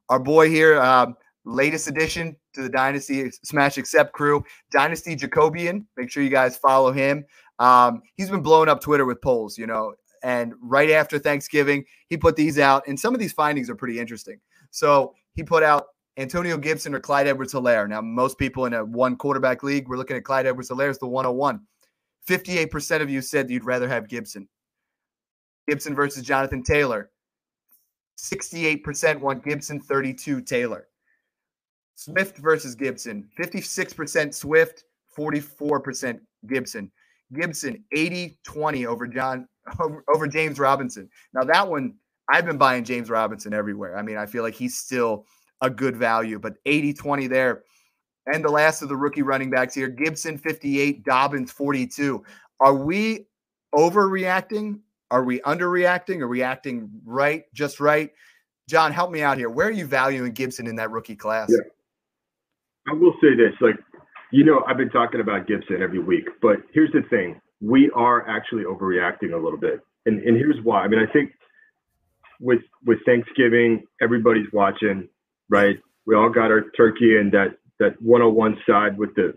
[0.10, 5.88] Our boy here, um, latest addition to the Dynasty Smash Accept crew, Dynasty Jacobian.
[5.98, 7.26] Make sure you guys follow him.
[7.58, 12.18] Um, he's been blowing up Twitter with polls, you know, and right after Thanksgiving, he
[12.18, 14.40] put these out, and some of these findings are pretty interesting.
[14.70, 15.86] So he put out
[16.18, 17.90] Antonio Gibson or Clyde Edwards Helaire.
[17.90, 21.00] Now, most people in a one quarterback league, we're looking at Clyde Edwards Helaire as
[21.00, 21.62] the 101.
[22.28, 24.48] 58% of you said you'd rather have Gibson.
[25.68, 27.10] Gibson versus Jonathan Taylor.
[28.20, 30.88] 68% want Gibson, 32 Taylor.
[31.96, 33.28] Swift versus Gibson.
[33.40, 34.84] 56% Swift,
[35.18, 36.92] 44% Gibson.
[37.34, 39.48] Gibson 80-20 over John
[39.80, 41.10] over, over James Robinson.
[41.34, 41.96] Now that one
[42.30, 43.98] I've been buying James Robinson everywhere.
[43.98, 45.26] I mean, I feel like he's still
[45.62, 47.64] a good value, but 80-20 there.
[48.28, 52.24] And the last of the rookie running backs here, Gibson 58, Dobbins 42.
[52.60, 53.26] Are we
[53.74, 54.80] overreacting?
[55.10, 56.20] Are we underreacting?
[56.20, 58.12] Are we acting right, just right?
[58.68, 59.50] John, help me out here.
[59.50, 61.50] Where are you valuing Gibson in that rookie class?
[61.50, 61.60] Yeah.
[62.90, 63.76] I will say this, like,
[64.32, 68.28] you know, I've been talking about Gibson every week, but here's the thing: we are
[68.28, 70.82] actually overreacting a little bit, and and here's why.
[70.82, 71.32] I mean, I think
[72.40, 75.08] with with Thanksgiving, everybody's watching,
[75.50, 75.78] right?
[76.06, 79.34] We all got our turkey and that that 101 side with the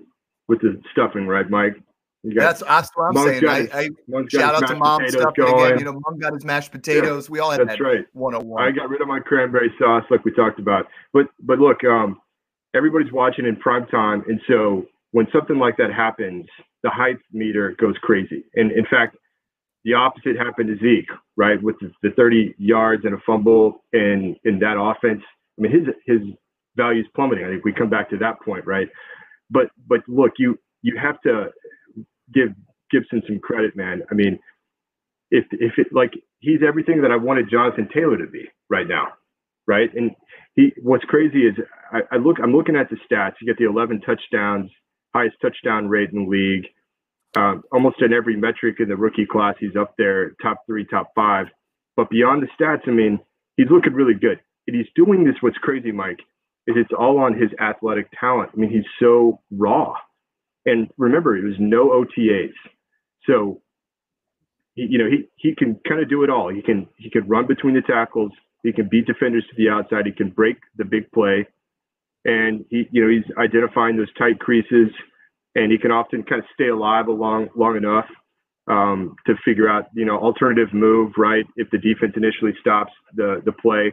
[0.49, 1.77] with the stuffing, right, Mike?
[2.23, 3.49] You That's, that's what I'm saying.
[3.49, 3.89] I, I
[4.29, 5.65] shout out to mom potatoes stuff going.
[5.65, 5.79] again.
[5.79, 7.31] You know, mom got his mashed potatoes.
[7.31, 8.05] we all had That's that right.
[8.13, 8.63] 101.
[8.63, 10.87] I got rid of my cranberry sauce, like we talked about.
[11.15, 12.21] But but look, um,
[12.75, 16.47] everybody's watching in prime time, and so when something like that happens,
[16.83, 18.45] the hype meter goes crazy.
[18.55, 19.17] And in fact,
[19.85, 24.37] the opposite happened to Zeke, right, with the, the 30 yards and a fumble in
[24.45, 25.23] in that offense.
[25.59, 26.21] I mean, his his
[26.81, 27.45] value's plummeting.
[27.45, 28.89] I think we come back to that point, right?
[29.51, 31.51] But but look, you you have to
[32.33, 32.49] give
[32.91, 34.03] Gibson some credit, man.
[34.11, 34.39] I mean,
[35.31, 39.09] if if it like he's everything that I wanted Jonathan Taylor to be right now,
[39.67, 39.91] right?
[39.95, 40.13] And
[40.57, 41.55] he what's crazy is
[41.93, 43.35] I, I look I'm looking at the stats.
[43.41, 44.71] You get the 11 touchdowns,
[45.15, 46.67] highest touchdown rate in the league.
[47.37, 51.13] Um, almost in every metric in the rookie class, he's up there, top three, top
[51.15, 51.47] five.
[51.97, 53.21] But beyond the stats, I mean,
[53.57, 54.41] he's looking really good.
[54.67, 55.37] And he's doing this.
[55.41, 56.19] What's crazy, Mike,
[56.71, 58.51] is it's all on his athletic talent.
[58.55, 59.95] I mean, he's so raw.
[60.67, 62.53] And remember, it was no OTAs.
[63.27, 63.63] So
[64.75, 66.53] you know, he he can kind of do it all.
[66.53, 68.33] He can he can run between the tackles.
[68.63, 70.07] He can beat defenders to the outside.
[70.07, 71.47] He can break the big play,
[72.25, 74.89] and he you know he's identifying those tight creases,
[75.55, 78.07] and he can often kind of stay alive along long enough
[78.69, 83.43] um, to figure out you know alternative move right if the defense initially stops the
[83.45, 83.93] the play.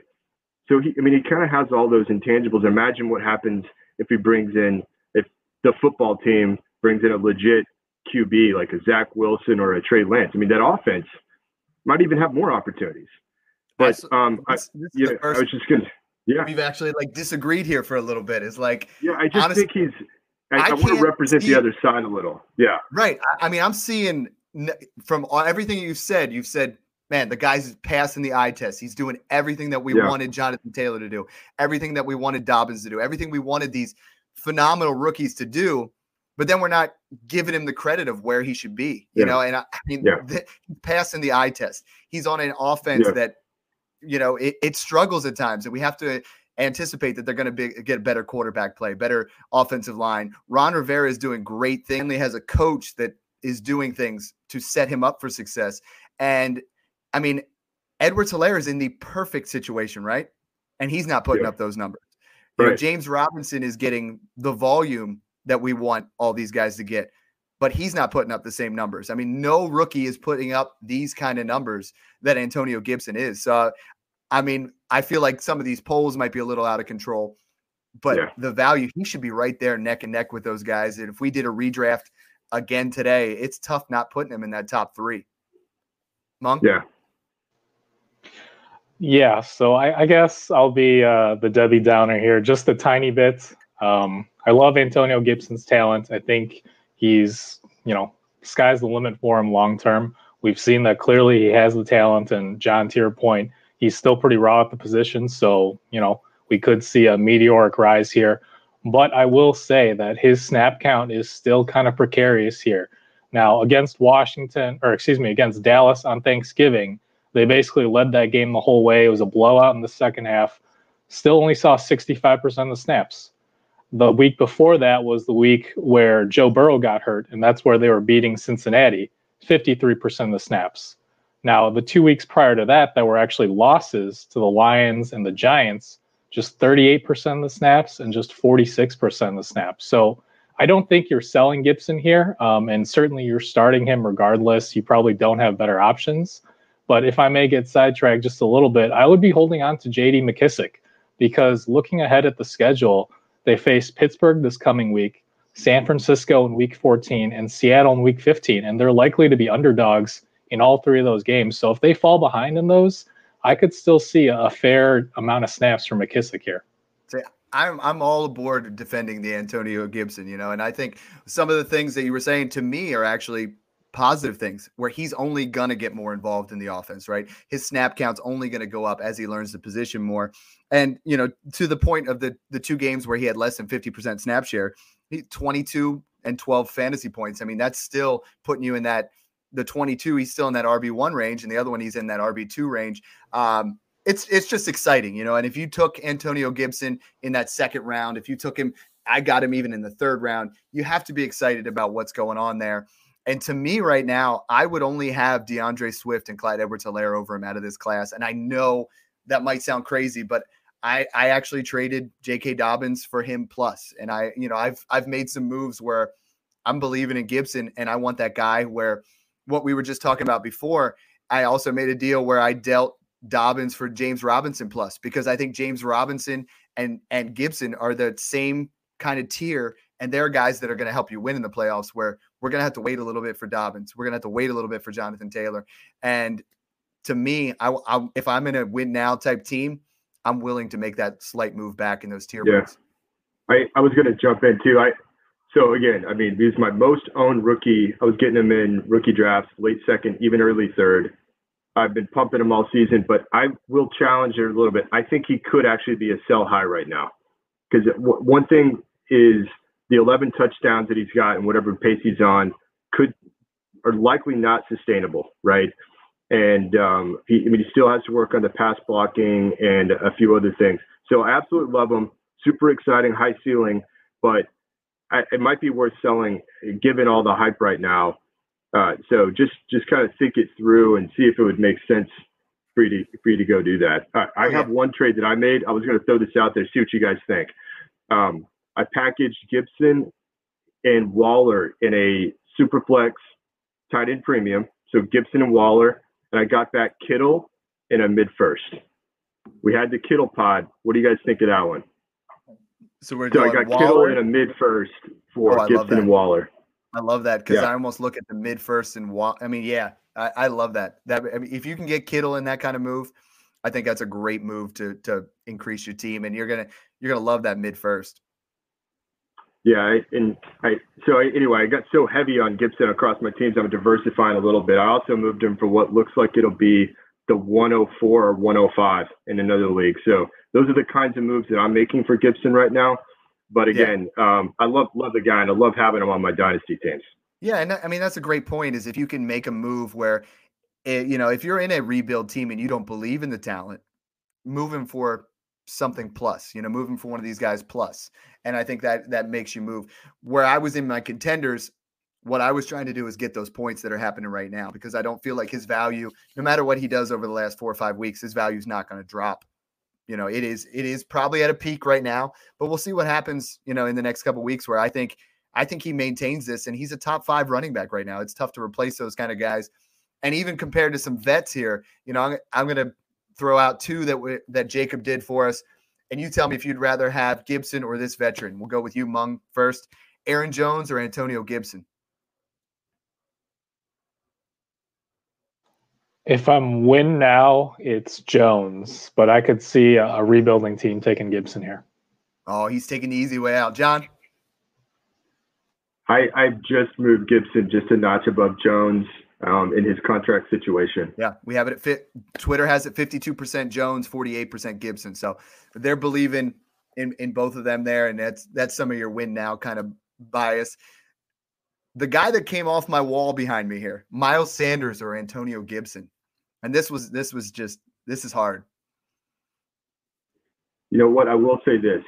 [0.70, 2.66] So he I mean he kind of has all those intangibles.
[2.66, 3.66] Imagine what happens
[4.00, 5.26] if he brings in if
[5.64, 7.66] the football team brings in a legit
[8.14, 10.32] QB like a Zach Wilson or a Trey Lance.
[10.34, 11.06] I mean, that offense
[11.86, 13.08] might even have more opportunities.
[13.78, 14.58] But um, I,
[14.96, 15.84] yeah, I was just gonna,
[16.26, 18.44] yeah, we've actually like disagreed here for a little bit.
[18.44, 20.08] It's like, yeah, I just honestly, think he's.
[20.52, 22.42] I, I, I want to represent see, the other side a little.
[22.58, 23.20] Yeah, right.
[23.40, 24.30] I, I mean, I'm seeing
[25.04, 26.34] from everything you've said.
[26.34, 26.78] You've said
[27.10, 28.80] man, the guy's passing the eye test.
[28.80, 30.08] He's doing everything that we yeah.
[30.08, 31.26] wanted Jonathan Taylor to do,
[31.60, 33.96] everything that we wanted Dobbins to do, everything we wanted these
[34.36, 35.92] phenomenal rookies to do
[36.38, 36.94] but then we're not
[37.28, 39.26] giving him the credit of where he should be, you yeah.
[39.26, 39.42] know.
[39.42, 40.18] And I, I mean, yeah.
[40.26, 40.46] the,
[40.84, 43.36] passing the eye test, he's on an offense that,
[44.02, 46.22] you know, it, it, struggles at times, and we have to
[46.60, 50.34] anticipate that they're going to get better quarterback play, better offensive line.
[50.48, 52.12] Ron Rivera is doing great things.
[52.12, 55.82] He has a coach that is doing things to set him up for success.
[56.20, 56.62] And
[57.18, 57.42] I mean,
[58.00, 60.28] Edwards Helaire is in the perfect situation, right?
[60.80, 62.04] And he's not putting up those numbers.
[62.60, 62.66] Right.
[62.66, 66.84] You know, James Robinson is getting the volume that we want all these guys to
[66.84, 67.10] get.
[67.60, 69.10] But he's not putting up the same numbers.
[69.10, 73.42] I mean, no rookie is putting up these kind of numbers that Antonio Gibson is.
[73.42, 73.72] So,
[74.30, 76.86] I mean, I feel like some of these polls might be a little out of
[76.86, 77.36] control,
[78.00, 78.30] but yeah.
[78.38, 81.00] the value, he should be right there neck and neck with those guys.
[81.00, 82.12] And if we did a redraft
[82.52, 85.26] again today, it's tough not putting him in that top three.
[86.42, 86.60] Meng?
[86.62, 86.82] Yeah.
[89.00, 93.12] Yeah, so I, I guess I'll be uh, the Debbie Downer here, just a tiny
[93.12, 93.54] bit.
[93.80, 96.10] Um, I love Antonio Gibson's talent.
[96.12, 96.64] I think
[96.96, 100.16] he's, you know, sky's the limit for him long term.
[100.42, 104.18] We've seen that clearly he has the talent, and John, to your point, he's still
[104.18, 105.30] pretty raw at the position.
[105.30, 108.42] So, you know, we could see a meteoric rise here.
[108.86, 112.90] But I will say that his snap count is still kind of precarious here.
[113.32, 117.00] Now, against Washington, or excuse me, against Dallas on Thanksgiving,
[117.38, 119.06] they basically led that game the whole way.
[119.06, 120.60] It was a blowout in the second half.
[121.08, 123.30] Still only saw 65% of the snaps.
[123.92, 127.78] The week before that was the week where Joe Burrow got hurt, and that's where
[127.78, 129.12] they were beating Cincinnati
[129.48, 130.96] 53% of the snaps.
[131.44, 135.24] Now, the two weeks prior to that, that were actually losses to the Lions and
[135.24, 136.00] the Giants,
[136.32, 139.86] just 38% of the snaps and just 46% of the snaps.
[139.86, 140.24] So
[140.58, 144.76] I don't think you're selling Gibson here, um, and certainly you're starting him regardless.
[144.76, 146.42] You probably don't have better options.
[146.88, 149.78] But if I may get sidetracked just a little bit, I would be holding on
[149.80, 150.76] to JD McKissic
[151.18, 153.12] because looking ahead at the schedule,
[153.44, 155.24] they face Pittsburgh this coming week,
[155.54, 158.64] San Francisco in week 14, and Seattle in week 15.
[158.64, 161.58] And they're likely to be underdogs in all three of those games.
[161.58, 163.06] So if they fall behind in those,
[163.44, 166.64] I could still see a fair amount of snaps from McKissic here.
[167.54, 171.56] I'm I'm all aboard defending the Antonio Gibson, you know, and I think some of
[171.56, 173.54] the things that you were saying to me are actually
[173.98, 177.28] positive things where he's only going to get more involved in the offense, right?
[177.48, 180.32] His snap count's only going to go up as he learns the position more.
[180.70, 183.58] And, you know, to the point of the the two games where he had less
[183.58, 184.76] than 50% snap share,
[185.10, 187.42] he 22 and 12 fantasy points.
[187.42, 189.10] I mean, that's still putting you in that
[189.52, 192.20] the 22, he's still in that RB1 range and the other one he's in that
[192.20, 193.02] RB2 range.
[193.34, 195.38] Um, it's it's just exciting, you know.
[195.38, 198.76] And if you took Antonio Gibson in that second round, if you took him,
[199.08, 202.12] I got him even in the third round, you have to be excited about what's
[202.12, 202.86] going on there.
[203.28, 207.16] And to me, right now, I would only have D'Andre Swift and Clyde Edwards Helaire
[207.16, 208.14] over him out of this class.
[208.14, 208.88] And I know
[209.28, 210.44] that might sound crazy, but
[210.84, 212.54] I, I actually traded J.K.
[212.54, 216.12] Dobbins for him plus, and I you know I've I've made some moves where
[216.66, 218.64] I'm believing in Gibson, and I want that guy.
[218.64, 219.04] Where
[219.46, 220.96] what we were just talking about before,
[221.30, 225.36] I also made a deal where I dealt Dobbins for James Robinson plus because I
[225.36, 226.46] think James Robinson
[226.78, 230.88] and and Gibson are the same kind of tier, and they're guys that are going
[230.88, 231.90] to help you win in the playoffs.
[231.90, 233.96] Where we're going to have to wait a little bit for Dobbins.
[233.96, 235.66] We're going to have to wait a little bit for Jonathan Taylor.
[236.04, 236.44] And
[237.06, 239.82] to me, I, I if I'm in a win now type team,
[240.26, 242.66] I'm willing to make that slight move back in those tier yeah.
[243.50, 244.78] I, I was going to jump in too.
[244.80, 244.92] I
[245.54, 247.96] so again, I mean, he's my most owned rookie.
[248.02, 251.16] I was getting him in rookie drafts, late second, even early third.
[251.76, 254.86] I've been pumping him all season, but I will challenge it a little bit.
[254.92, 257.12] I think he could actually be a sell high right now,
[257.70, 259.46] because w- one thing is
[259.90, 262.54] the 11 touchdowns that he's got and whatever pace he's on
[262.92, 263.14] could
[263.86, 265.70] are likely not sustainable, right?
[266.30, 269.92] And um, he, I mean, he still has to work on the pass blocking and
[269.92, 270.80] a few other things.
[271.10, 272.12] So I absolutely love him.
[272.44, 273.82] Super exciting, high ceiling,
[274.22, 274.48] but
[275.12, 276.42] I, it might be worth selling
[276.82, 278.18] given all the hype right now.
[278.76, 281.78] Uh, so just just kind of think it through and see if it would make
[281.88, 282.10] sense
[282.76, 284.08] for you to for you to go do that.
[284.14, 285.64] I, I have one trade that I made.
[285.66, 287.50] I was going to throw this out there, see what you guys think.
[288.12, 290.12] Um, I packaged Gibson
[290.84, 293.12] and Waller in a superflex
[293.92, 294.68] tight end premium.
[294.92, 297.50] So Gibson and Waller, and I got back Kittle
[297.90, 298.64] in a mid first.
[299.64, 300.68] We had the Kittle pod.
[300.84, 301.84] What do you guys think of that one?
[303.02, 304.92] So we're So I got Kittle in a mid first
[305.34, 306.50] for Oh, Gibson and Waller.
[306.94, 307.70] I love that because Yeah.
[307.70, 310.74] I almost look at the mid first and wa- I mean, yeah, I, I love
[310.74, 311.00] that.
[311.08, 313.12] That I mean, if you can get Kittle in that kind of move,
[313.64, 316.68] I think that's a great move to to increase your team, and you're gonna
[317.00, 318.22] you're gonna love that mid first.
[319.68, 323.32] Yeah, I, and I so I, anyway, I got so heavy on Gibson across my
[323.38, 323.56] teams.
[323.60, 324.78] I'm diversifying a little bit.
[324.78, 326.88] I also moved him for what looks like it'll be
[327.28, 329.98] the 104 or 105 in another league.
[330.06, 332.98] So those are the kinds of moves that I'm making for Gibson right now.
[333.52, 333.84] But Yeah.
[333.84, 336.78] again, um, I love love the guy and I love having him on my dynasty
[336.78, 337.04] teams.
[337.42, 338.74] Yeah, and I mean that's a great point.
[338.74, 340.24] Is if you can make a move where,
[340.86, 343.38] eh, you know, if you're in a rebuild team and you don't believe in the
[343.38, 343.82] talent,
[344.46, 345.28] move him for
[345.68, 346.54] something plus.
[346.56, 348.10] You know, moving for one of these guys plus,
[348.46, 349.86] and I think that that makes you move.
[350.24, 351.72] Where I was in my contenders,
[352.24, 354.72] what I was trying to do is get those points that are happening right now
[354.72, 357.60] because I don't feel like his value, no matter what he does over the last
[357.60, 359.46] four or five weeks, his value is not going to drop.
[360.08, 362.94] You know, it is it is probably at a peak right now, but we'll see
[362.94, 363.60] what happens.
[363.66, 365.18] You know, in the next couple weeks, where I think
[365.54, 368.22] I think he maintains this, and he's a top five running back right now.
[368.22, 369.70] It's tough to replace those kind of guys,
[370.24, 372.94] and even compared to some vets here, you know, I'm, I'm going to
[373.38, 375.64] throw out two that we, that Jacob did for us,
[376.12, 378.60] and you tell me if you'd rather have Gibson or this veteran.
[378.60, 379.88] We'll go with you, Meng, first.
[380.26, 381.86] Aaron Jones or Antonio Gibson?
[386.26, 391.30] If I'm win now, it's Jones, but I could see a, a rebuilding team taking
[391.30, 391.86] Gibson here.
[392.46, 394.08] Oh, he's taking the easy way out, John.
[396.10, 399.06] I I just moved Gibson just a notch above Jones
[399.46, 401.14] um, in his contract situation.
[401.18, 402.10] Yeah, we have it at fit.
[402.38, 405.16] Twitter has it 52% Jones, 48% Gibson.
[405.16, 405.38] So
[405.76, 406.56] they're believing
[406.96, 409.80] in in both of them there, and that's that's some of your win now kind
[409.80, 410.76] of bias.
[411.96, 416.10] The guy that came off my wall behind me here, Miles Sanders or Antonio Gibson,
[416.64, 418.64] and this was this was just this is hard.
[420.90, 421.28] You know what?
[421.28, 422.04] I will say this: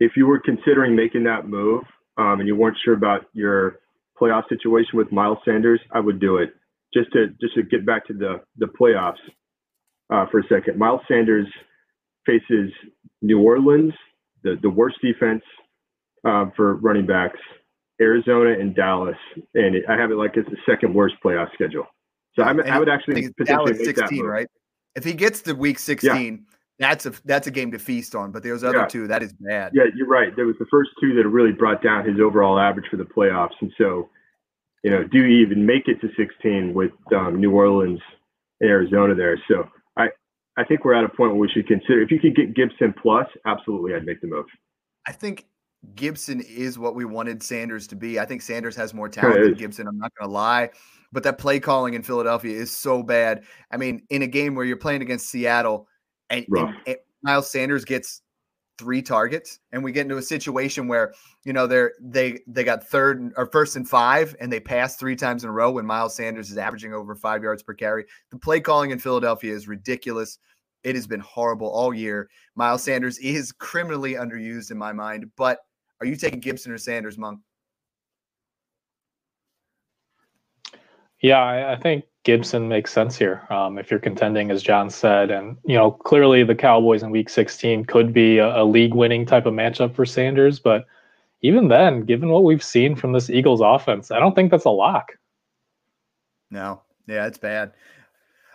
[0.00, 1.82] if you were considering making that move
[2.16, 3.80] um, and you weren't sure about your
[4.20, 6.50] playoff situation with Miles Sanders, I would do it
[6.94, 9.14] just to just to get back to the the playoffs
[10.12, 10.78] uh, for a second.
[10.78, 11.46] Miles Sanders
[12.24, 12.70] faces
[13.22, 13.92] New Orleans,
[14.42, 15.42] the the worst defense
[16.26, 17.38] uh, for running backs,
[18.00, 19.16] Arizona and Dallas,
[19.54, 21.86] and it, I have it like it's the second worst playoff schedule.
[22.34, 24.26] So I'm, I would actually potentially Dallas make that 16, move.
[24.26, 24.46] right?
[24.94, 26.44] If he gets to week 16,
[26.78, 28.32] that's a that's a game to feast on.
[28.32, 28.86] But those other Yeah.
[28.86, 29.72] two, that is bad.
[29.74, 30.34] Yeah, you're right.
[30.36, 33.54] There was the first two that really brought down his overall average for the playoffs,
[33.60, 34.10] and so,
[34.82, 38.00] you know, do you even make it to 16 with um, New Orleans
[38.60, 39.40] and Arizona there?
[39.48, 40.08] So I,
[40.56, 42.94] I think we're at a point where we should consider if you could get Gibson
[43.00, 44.46] plus, absolutely, I'd make the move.
[45.06, 45.46] I think
[45.94, 48.18] Gibson is what we wanted Sanders to be.
[48.18, 49.54] I think Sanders has more talent than.
[49.54, 49.86] Gibson.
[49.86, 50.70] I'm not going to lie.
[51.12, 53.44] But that play calling in Philadelphia is so bad.
[53.70, 55.88] I mean, in a game where you're playing against Seattle
[56.30, 58.22] and, and- and Miles Sanders gets
[58.78, 61.14] three targets and we get into a situation where,
[61.44, 64.96] you know, they're they they got third and- or first and five and they pass
[64.96, 68.04] three times in a row when Miles Sanders is averaging over five yards per carry.
[68.30, 70.38] The play calling in Philadelphia is ridiculous.
[70.84, 72.28] It has been horrible all year.
[72.54, 75.30] Miles Sanders is criminally underused in my mind.
[75.36, 75.60] But
[76.00, 77.40] are you taking Gibson or Sanders, Meng?
[81.22, 83.46] Yeah, I, I think Gibson makes sense here.
[83.50, 87.28] Um, if you're contending, as John said, and you know, clearly the Cowboys in Week
[87.30, 90.86] 16 could be a, a league-winning type of matchup for Sanders, but
[91.42, 94.70] even then, given what we've seen from this Eagles offense, I don't think that's a
[94.70, 95.12] lock.
[96.50, 96.82] No.
[97.06, 97.70] Yeah, it's bad.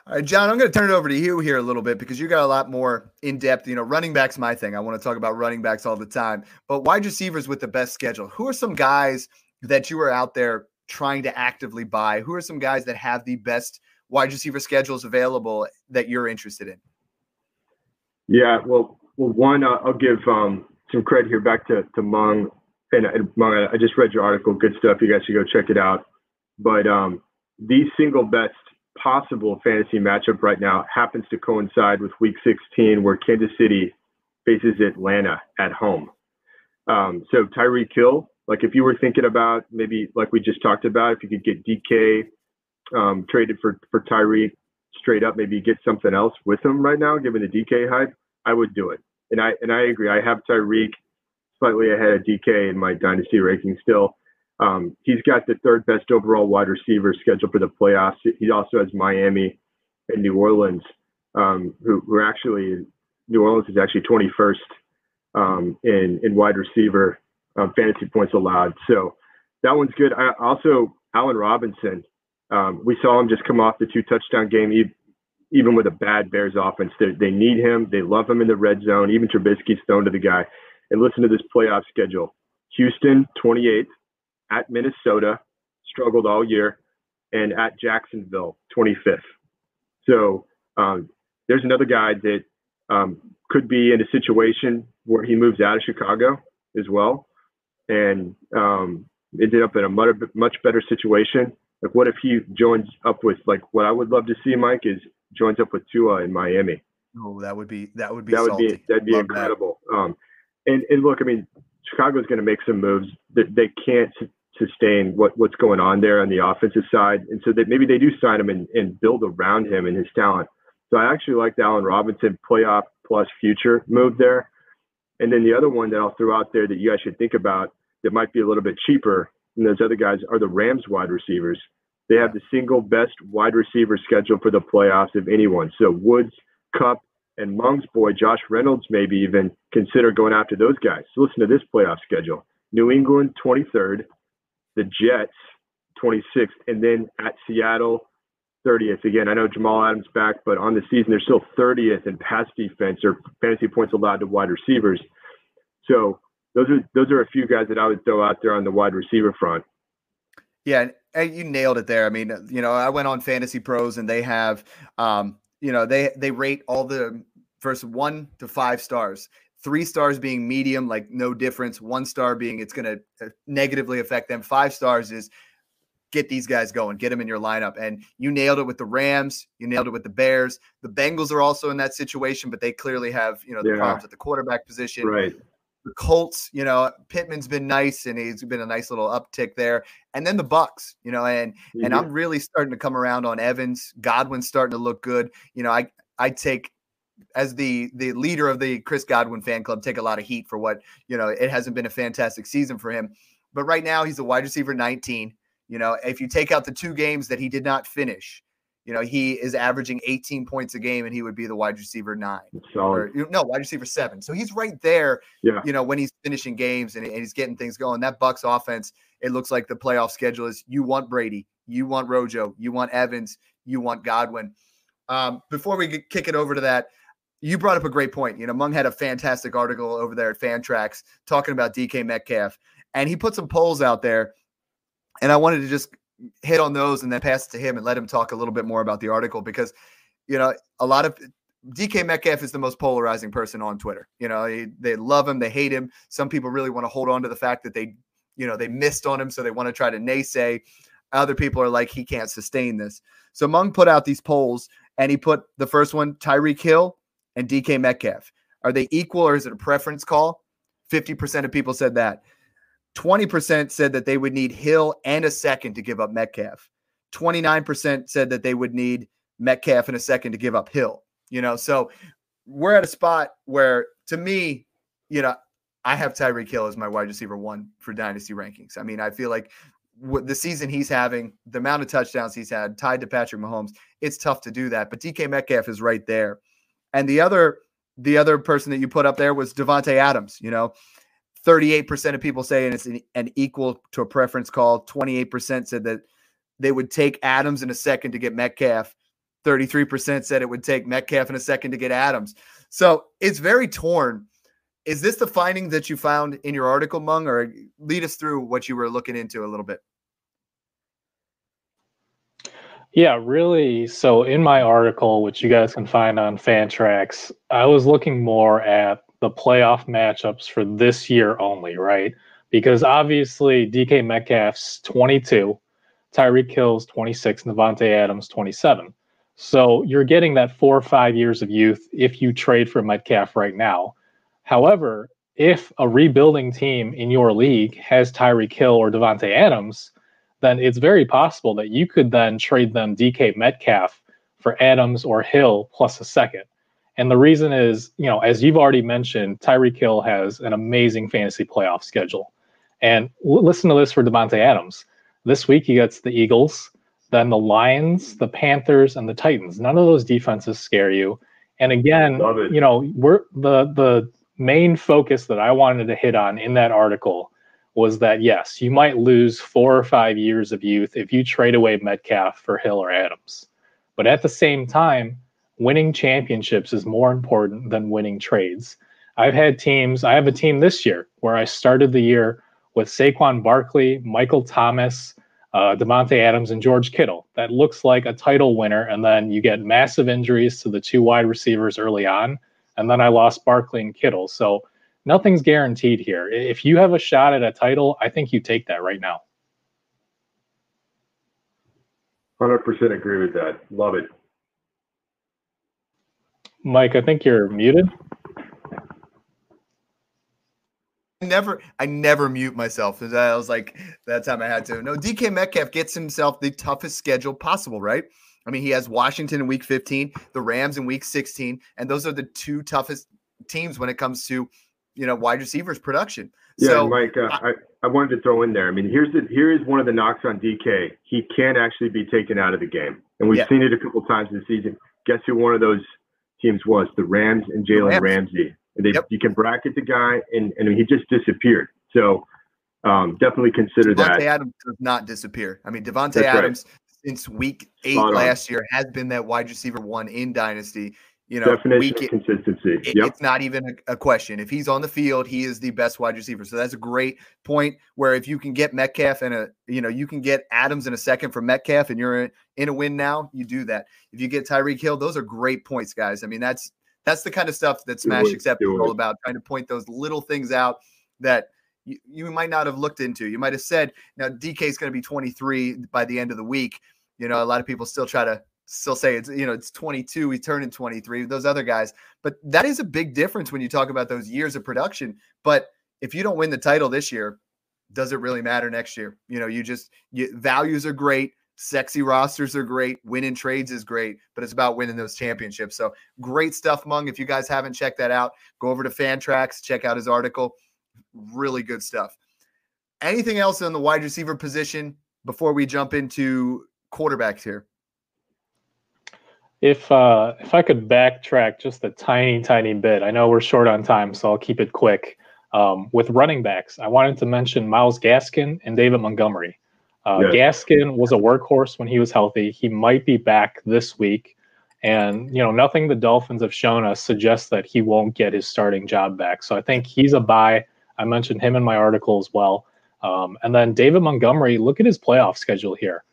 [0.05, 1.97] All right, John, I'm going to turn it over to you here a little bit
[1.97, 3.69] because you got a lot more in depth.
[3.69, 4.75] You know, running backs my thing.
[4.75, 6.43] I want to talk about running backs all the time.
[6.67, 8.27] But wide receivers with the best schedule.
[8.27, 9.29] Who are some guys
[9.61, 12.19] that you are out there trying to actively buy?
[12.21, 13.79] Who are some guys that have the best
[14.09, 16.77] wide receiver schedules available that you're interested in?
[18.27, 22.49] Yeah, well, well, one, uh, I'll give um, some credit here back to to Meng,
[22.91, 24.53] and, and Meng, I- just read your article.
[24.53, 24.97] Good stuff.
[25.01, 26.05] You guys should go check it out.
[26.59, 27.21] But um,
[27.57, 28.53] the single best
[29.01, 33.93] possible fantasy matchup right now happens to coincide with Week 16, where Kansas City
[34.45, 36.09] faces Atlanta at home.
[36.87, 40.83] Um, so Tyreek Hill, like if you were thinking about maybe like we just talked
[40.83, 42.23] about, if you could get DK
[42.93, 44.51] um, traded for for Tyreek
[44.97, 48.13] straight up, maybe get something else with him right now, given the DK hype,
[48.45, 48.99] I would do it.
[49.31, 50.09] And I and I agree.
[50.09, 50.89] I have Tyreek
[51.59, 54.17] slightly ahead of DK in my dynasty ranking still.
[54.59, 58.17] Um, he's got the third best overall wide receiver schedule for the playoffs.
[58.37, 59.59] He also has Miami
[60.09, 60.83] and New Orleans,
[61.35, 62.85] um, who, who actually
[63.29, 64.55] New Orleans is actually 21st
[65.35, 67.20] um, in in wide receiver
[67.59, 68.73] um, fantasy points allowed.
[68.87, 69.15] So
[69.63, 70.13] that one's good.
[70.13, 72.03] I, also, Allen Robinson.
[72.51, 74.73] Um, we saw him just come off the two touchdown game,
[75.51, 76.91] even with a bad Bears offense.
[76.99, 77.87] They, they need him.
[77.91, 79.11] They love him in the red zone.
[79.11, 80.43] Even Trubisky's thrown to the guy.
[80.89, 82.35] And listen to this playoff schedule:
[82.75, 83.85] Houston 28th,
[84.51, 85.39] at Minnesota,
[85.89, 86.79] struggled all year,
[87.31, 89.19] and at Jacksonville 25th.
[90.09, 90.45] So
[90.77, 91.09] um,
[91.47, 92.39] there's another guy that
[92.89, 96.37] um, could be in a situation where he moves out of Chicago
[96.77, 97.27] as well,
[97.89, 99.05] and um,
[99.41, 101.53] ended up in a much, much better situation.
[101.81, 104.81] Like, what if he joins up with like what I would love to see, Mike,
[104.83, 104.99] is
[105.37, 106.81] joins up with Tua in Miami.
[107.19, 108.67] Oh, that would be that would be that would salty.
[108.67, 109.79] be that'd be Love incredible.
[109.93, 110.15] Um,
[110.65, 111.47] and and look, I mean,
[111.89, 114.13] Chicago's going to make some moves that they can't
[114.57, 117.97] sustain what what's going on there on the offensive side, and so that maybe they
[117.97, 120.47] do sign him and, and build around him and his talent.
[120.89, 124.49] So I actually like the Allen Robinson playoff plus future move there.
[125.21, 127.35] And then the other one that I'll throw out there that you guys should think
[127.35, 130.85] about that might be a little bit cheaper than those other guys are the Rams
[130.89, 131.61] wide receivers.
[132.09, 135.71] They have the single best wide receiver schedule for the playoffs of anyone.
[135.79, 136.33] So Woods,
[136.75, 137.01] Kupp,
[137.37, 141.03] and Meng's boy Josh Reynolds maybe even consider going after those guys.
[141.13, 144.05] So listen to this playoff schedule: New England 23rd,
[144.75, 145.31] the Jets
[146.03, 148.01] 26th, and then at Seattle
[148.65, 149.03] 30th.
[149.03, 152.45] Again, I know Jamal Adams back, but on the season they're still 30th in pass
[152.55, 155.01] defense or fantasy points allowed to wide receivers.
[155.89, 156.19] So
[156.55, 158.71] those are those are a few guys that I would throw out there on the
[158.71, 159.63] wide receiver front.
[160.65, 162.05] Yeah, and- you nailed it there.
[162.05, 164.63] I mean, you know, I went on Fantasy Pros and they have,
[164.97, 167.23] um, you know, they they rate all the
[167.59, 169.29] first one to five stars.
[169.63, 171.79] Three stars being medium, like no difference.
[171.79, 174.41] One star being it's going to negatively affect them.
[174.41, 175.29] Five stars is
[176.11, 177.75] get these guys going, get them in your lineup.
[177.79, 179.47] And you nailed it with the Rams.
[179.59, 180.59] You nailed it with the Bears.
[180.81, 183.77] The Bengals are also in that situation, but they clearly have you know the Yeah.
[183.77, 185.33] problems at the quarterback position Right.
[185.83, 189.83] the Colts, you know, Pittman's been nice and he's been a nice little uptick there.
[190.13, 193.39] And then the Bucks, you know, and and I'm really starting to come around on
[193.39, 193.93] Evans.
[193.99, 195.31] Godwin's starting to look good.
[195.55, 195.87] You know, I
[196.19, 196.71] I take
[197.35, 200.47] as the the leader of the Chris Godwin fan club, take a lot of heat
[200.47, 203.13] for what, you know, it hasn't been a fantastic season for him.
[203.53, 205.33] But right now he's a wide receiver 19.
[205.71, 208.43] You know, if you take out the two games that he did not finish,
[208.83, 211.77] you know, he is averaging 18 points a game and he would be the wide
[211.77, 212.41] receiver nine
[212.75, 214.21] or no wide receiver seven.
[214.21, 215.21] So he's right there.
[215.43, 215.61] Yeah.
[215.63, 218.01] You know when he's finishing games and, and he's getting things going.
[218.01, 218.91] That Bucks offense,
[219.21, 222.91] it looks like the playoff schedule is you want Brady, you want Rojo, you want
[222.91, 224.53] Evans, you want Godwin.
[225.07, 226.87] Um, before we get, kick it over to that,
[227.39, 228.37] you brought up a great point.
[228.37, 232.57] You know, Meng had a fantastic article over there at Fantrax talking about DK Metcalf,
[232.93, 234.33] and he put some polls out there,
[235.21, 235.89] and I wanted to just
[236.41, 238.53] hit on those and then pass it to him and let him talk a little
[238.53, 239.73] bit more about the article because,
[240.27, 241.17] you know, a lot of
[241.73, 244.07] DK Metcalf is the most polarizing person on Twitter.
[244.19, 245.91] You know, he, they love him, they hate him.
[246.09, 247.95] Some people really want to hold on to the fact that they,
[248.35, 250.61] you know, they missed on him, so they want to try to naysay.
[251.13, 253.01] Other people are like, he can't sustain this.
[253.33, 256.97] So Meng put out these polls, and he put the first one, Tyreek Hill
[257.35, 258.31] and DK Metcalf.
[258.63, 260.43] Are they equal, or is it a preference call?
[260.89, 262.23] Fifty percent of people said that.
[262.95, 266.69] 20% said that they would need Hill and a second to give up Metcalf.
[267.13, 269.07] 29% said that they would need
[269.39, 271.03] Metcalf in a second to give up Hill.
[271.29, 271.89] You know, so
[272.45, 274.65] we're at a spot where to me,
[275.09, 275.35] you know,
[275.83, 278.77] I have Tyreek Hill as my wide receiver one for dynasty rankings.
[278.77, 279.51] I mean, I feel like
[280.01, 283.71] the season he's having, the amount of touchdowns he's had tied to Patrick Mahomes,
[284.01, 284.89] it's tough to do that.
[284.89, 286.39] But DK Metcalf is right there.
[286.93, 287.59] And the other
[287.97, 290.73] the other person that you put up there was Davante Adams, you know.
[291.45, 294.85] 38% of people saying it's an, an equal to a preference call.
[294.85, 296.01] 28% said that
[296.59, 298.95] they would take Adams in a second to get Metcalf.
[299.45, 302.35] 33% said it would take Metcalf in a second to get Adams.
[302.69, 304.27] So it's very torn.
[304.85, 308.41] Is this the finding that you found in your article, Meng, or lead us through
[308.41, 309.79] what you were looking into a little bit?
[312.93, 313.87] Yeah, really.
[313.87, 318.61] So in my article, which you guys can find on Fantrax, I was looking more
[318.61, 322.13] at the playoff matchups for this year only, right?
[322.49, 325.57] Because obviously DK Metcalf's 22,
[326.13, 328.93] Tyreek Hill's 26, Davante Adams 27.
[329.35, 333.35] So you're getting that four or five years of youth if you trade for Metcalf
[333.35, 333.95] right now.
[334.43, 339.91] However, if a rebuilding team in your league has Tyreek Hill or Davante Adams,
[340.41, 344.01] then it's very possible that you could then trade them DK Metcalf
[344.39, 346.43] for Adams or Hill plus a second.
[346.97, 351.09] And the reason is, you know, as you've already mentioned, Tyreek Hill has an amazing
[351.09, 352.33] fantasy playoff schedule.
[352.81, 354.85] And l- listen to this for Davante Adams.
[355.23, 356.71] This week he gets the Eagles,
[357.11, 359.59] then the Lions, the Panthers, and the Titans.
[359.59, 361.19] None of those defenses scare you.
[361.59, 362.19] And again,
[362.51, 366.71] you know, we're the the main focus that I wanted to hit on in that
[366.71, 367.31] article
[367.75, 371.55] was that yes, you might lose four or five years of youth if you trade
[371.55, 373.47] away Metcalf for Hill or Adams.
[373.95, 375.20] But at the same time,
[375.61, 378.77] winning championships is more important than winning trades.
[379.17, 382.41] I've had teams, I have a team this year where I started the year
[382.73, 385.13] with Saquon Barkley, Michael Thomas,
[385.53, 387.27] uh, Davante Adams, and George Kittle.
[387.35, 388.87] That looks like a title winner.
[388.87, 392.39] And then you get massive injuries to the two wide receivers early on.
[392.77, 394.27] And then I lost Barkley and Kittle.
[394.27, 394.61] So
[395.05, 396.27] nothing's guaranteed here.
[396.27, 399.21] If you have a shot at a title, I think you take that right now.
[402.41, 403.59] 100% agree with that.
[403.69, 404.05] Love it.
[406.63, 407.89] Mike, I think you're muted.
[411.21, 413.01] never I never mute myself.
[413.01, 414.81] I was like that time I had to.
[414.81, 418.03] No, DK Metcalf gets himself the toughest schedule possible, right?
[418.47, 422.07] I mean, he has Washington in week 15, the Rams in week 16, and those
[422.07, 423.07] are the two toughest
[423.47, 424.49] teams when it comes to,
[424.95, 426.31] you know, wide receivers production.
[426.57, 427.51] Yeah, so Mike, uh, I,
[427.83, 428.67] I wanted to throw in there.
[428.67, 430.89] I mean, here's the here is one of the knocks on DK.
[431.03, 433.47] He can't actually be taken out of the game, and we've Yeah.
[433.47, 434.75] seen it a couple times this season.
[435.05, 435.81] Guess who one of those
[436.41, 436.87] teams was?
[436.97, 438.01] The Rams and Jalen Rams.
[438.03, 438.55] Ramsey.
[438.77, 439.07] And they, Yep.
[439.09, 441.69] You can bracket the guy, and and he just disappeared.
[441.93, 442.25] So
[442.83, 444.21] um, definitely consider Davante that.
[444.21, 445.59] Adams does not disappear.
[445.65, 446.37] I mean, Davante That's right.
[446.37, 446.65] Adams
[447.05, 448.13] since week eight Spot on.
[448.13, 450.95] last year has been that wide receiver one in Dynasty.
[451.31, 452.89] You know, Definition week of consistency.
[452.89, 453.07] It- yep.
[453.07, 454.37] It's not even a, a question.
[454.37, 456.43] If he's on the field, he is the best wide receiver.
[456.43, 457.77] So that's a great point.
[457.95, 460.93] Where if you can get Metcalf and a, you know, you can get Adams in
[460.93, 463.85] a second for Metcalf, and you're in, in a win now, you do that.
[464.11, 466.25] If you get Tyreek Hill, those are great points, guys.
[466.25, 466.73] I mean, that's
[467.05, 469.15] that's the kind of stuff that Smash it, Accept is all about.
[469.23, 470.79] Trying to point those little things out
[471.21, 471.45] that
[471.85, 473.27] you, you might not have looked into.
[473.27, 476.35] You might have said, now DK is going to be 23 by the end of
[476.35, 476.81] the week.
[477.19, 479.71] You know, a lot of people still try to still say it's you know it's
[479.71, 481.93] 22 he turned in 23 those other guys
[482.23, 485.67] but that is a big difference when you talk about those years of production but
[486.01, 487.39] if you don't win the title this year
[487.93, 489.17] does it really matter next year?
[489.27, 493.83] You know you just you, values are great sexy rosters are great winning trades is
[493.83, 497.73] great but it's about winning those championships so great stuff meng if you guys haven't
[497.73, 500.55] checked that out go over to fantrax check out his article
[501.13, 502.17] really good stuff.
[503.01, 504.95] Anything else on the wide receiver position
[505.25, 507.65] before we jump into quarterbacks here
[509.61, 513.67] If uh, if I could backtrack just a tiny, tiny bit, I know we're short
[513.67, 515.17] on time, so I'll keep it quick.
[515.53, 519.59] Um, with running backs, I wanted to mention Myles Gaskin and David Montgomery.
[520.05, 520.31] Uh, Yeah.
[520.31, 522.51] Gaskin was a workhorse when he was healthy.
[522.51, 524.35] He might be back this week,
[524.81, 528.47] and you know nothing the Dolphins have shown us suggests that he won't get his
[528.47, 529.43] starting job back.
[529.43, 530.65] So I think he's a buy.
[530.97, 532.65] I mentioned him in my article as well.
[533.03, 536.03] Um, and then David Montgomery, look at his playoff schedule here.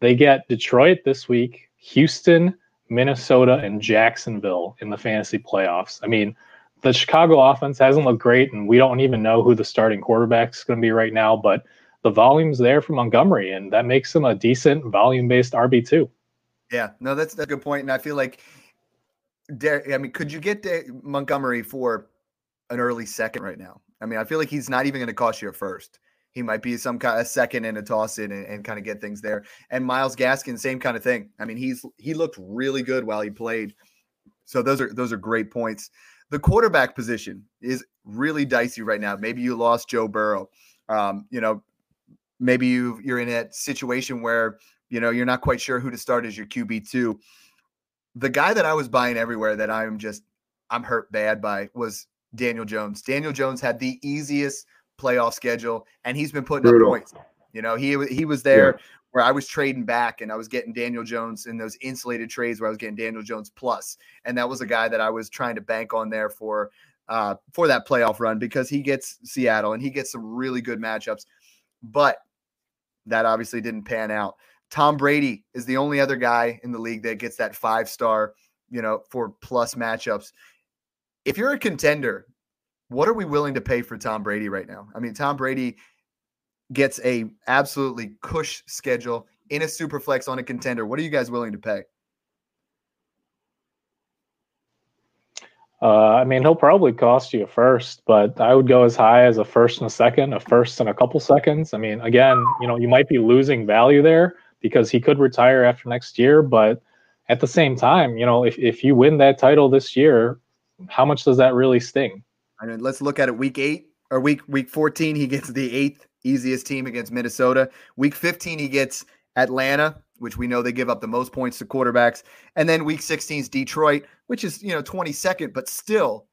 [0.00, 2.54] They get Detroit this week, Houston,
[2.90, 6.00] Minnesota, and Jacksonville in the fantasy playoffs.
[6.02, 6.36] I mean,
[6.82, 10.54] the Chicago offense hasn't looked great, and we don't even know who the starting quarterback
[10.54, 11.64] is going to be right now, but
[12.02, 16.08] the volume's there for Montgomery, and that makes him a decent volume based RB2.
[16.72, 18.40] Yeah, no, that's, a good point, and I feel like,
[19.50, 20.64] I mean, could you get
[21.02, 22.06] Montgomery for
[22.70, 23.80] an early second right now?
[24.00, 25.98] I mean, I feel like he's not even going to cost you a first.
[26.32, 28.84] He might be some kind of second and a toss in and, and kind of
[28.84, 29.44] get things there.
[29.70, 31.30] And Myles Gaskin, same kind of thing.
[31.38, 33.74] I mean, he's he looked really good while he played.
[34.44, 35.90] So those are those are great points.
[36.30, 39.16] The quarterback position is really dicey right now.
[39.16, 40.48] Maybe you lost Joe Burrow.
[40.88, 41.62] Um, you know,
[42.40, 44.58] maybe you you're in a situation where
[44.90, 47.18] you know you're not quite sure who to start as your QB two.
[48.14, 50.22] The guy that I was buying everywhere that I'm just
[50.70, 53.02] I'm hurt bad by was Daniel Jones.
[53.02, 54.66] Daniel Jones had the easiest
[54.98, 56.88] playoff schedule, and he's been putting Brutal.
[56.88, 57.14] up points.
[57.52, 58.78] You know, he he was there
[59.12, 62.60] where I was trading back and I was getting Daniel Jones in those insulated trades
[62.60, 65.30] where I was getting Daniel Jones plus, and that was a guy that I was
[65.30, 66.70] trying to bank on there for
[67.08, 70.80] uh, for that playoff run because he gets Seattle and he gets some really good
[70.80, 71.24] matchups,
[71.82, 72.18] but
[73.06, 74.36] that obviously didn't pan out.
[74.70, 78.34] Tom Brady is the only other guy in the league that gets that five star,
[78.70, 80.32] you know, for plus matchups.
[81.24, 82.26] If you're a contender,
[82.88, 84.88] what are we willing to pay for Tom Brady right now?
[84.94, 85.76] I mean, Tom Brady
[86.72, 90.86] gets a absolutely cush schedule in a super flex on a contender.
[90.86, 91.82] What are you guys willing to pay?
[95.80, 99.24] Uh, I mean, he'll probably cost you a first, but I would go as high
[99.24, 101.72] as a first and a second, a first and a couple seconds.
[101.72, 105.62] I mean, again, you know, you might be losing value there because he could retire
[105.62, 106.82] after next year, but
[107.28, 110.40] at the same time, you know, if, if you win that title this year,
[110.88, 112.24] how much does that really sting?
[112.60, 115.16] I mean, let's look at it week eight or week week 14.
[115.16, 117.70] He gets the eighth easiest team against Minnesota.
[117.96, 119.04] Week 15, he gets
[119.36, 122.22] Atlanta, which we know they give up the most points to quarterbacks.
[122.56, 126.26] And then week 16 is Detroit, which is, you know, 22nd, but still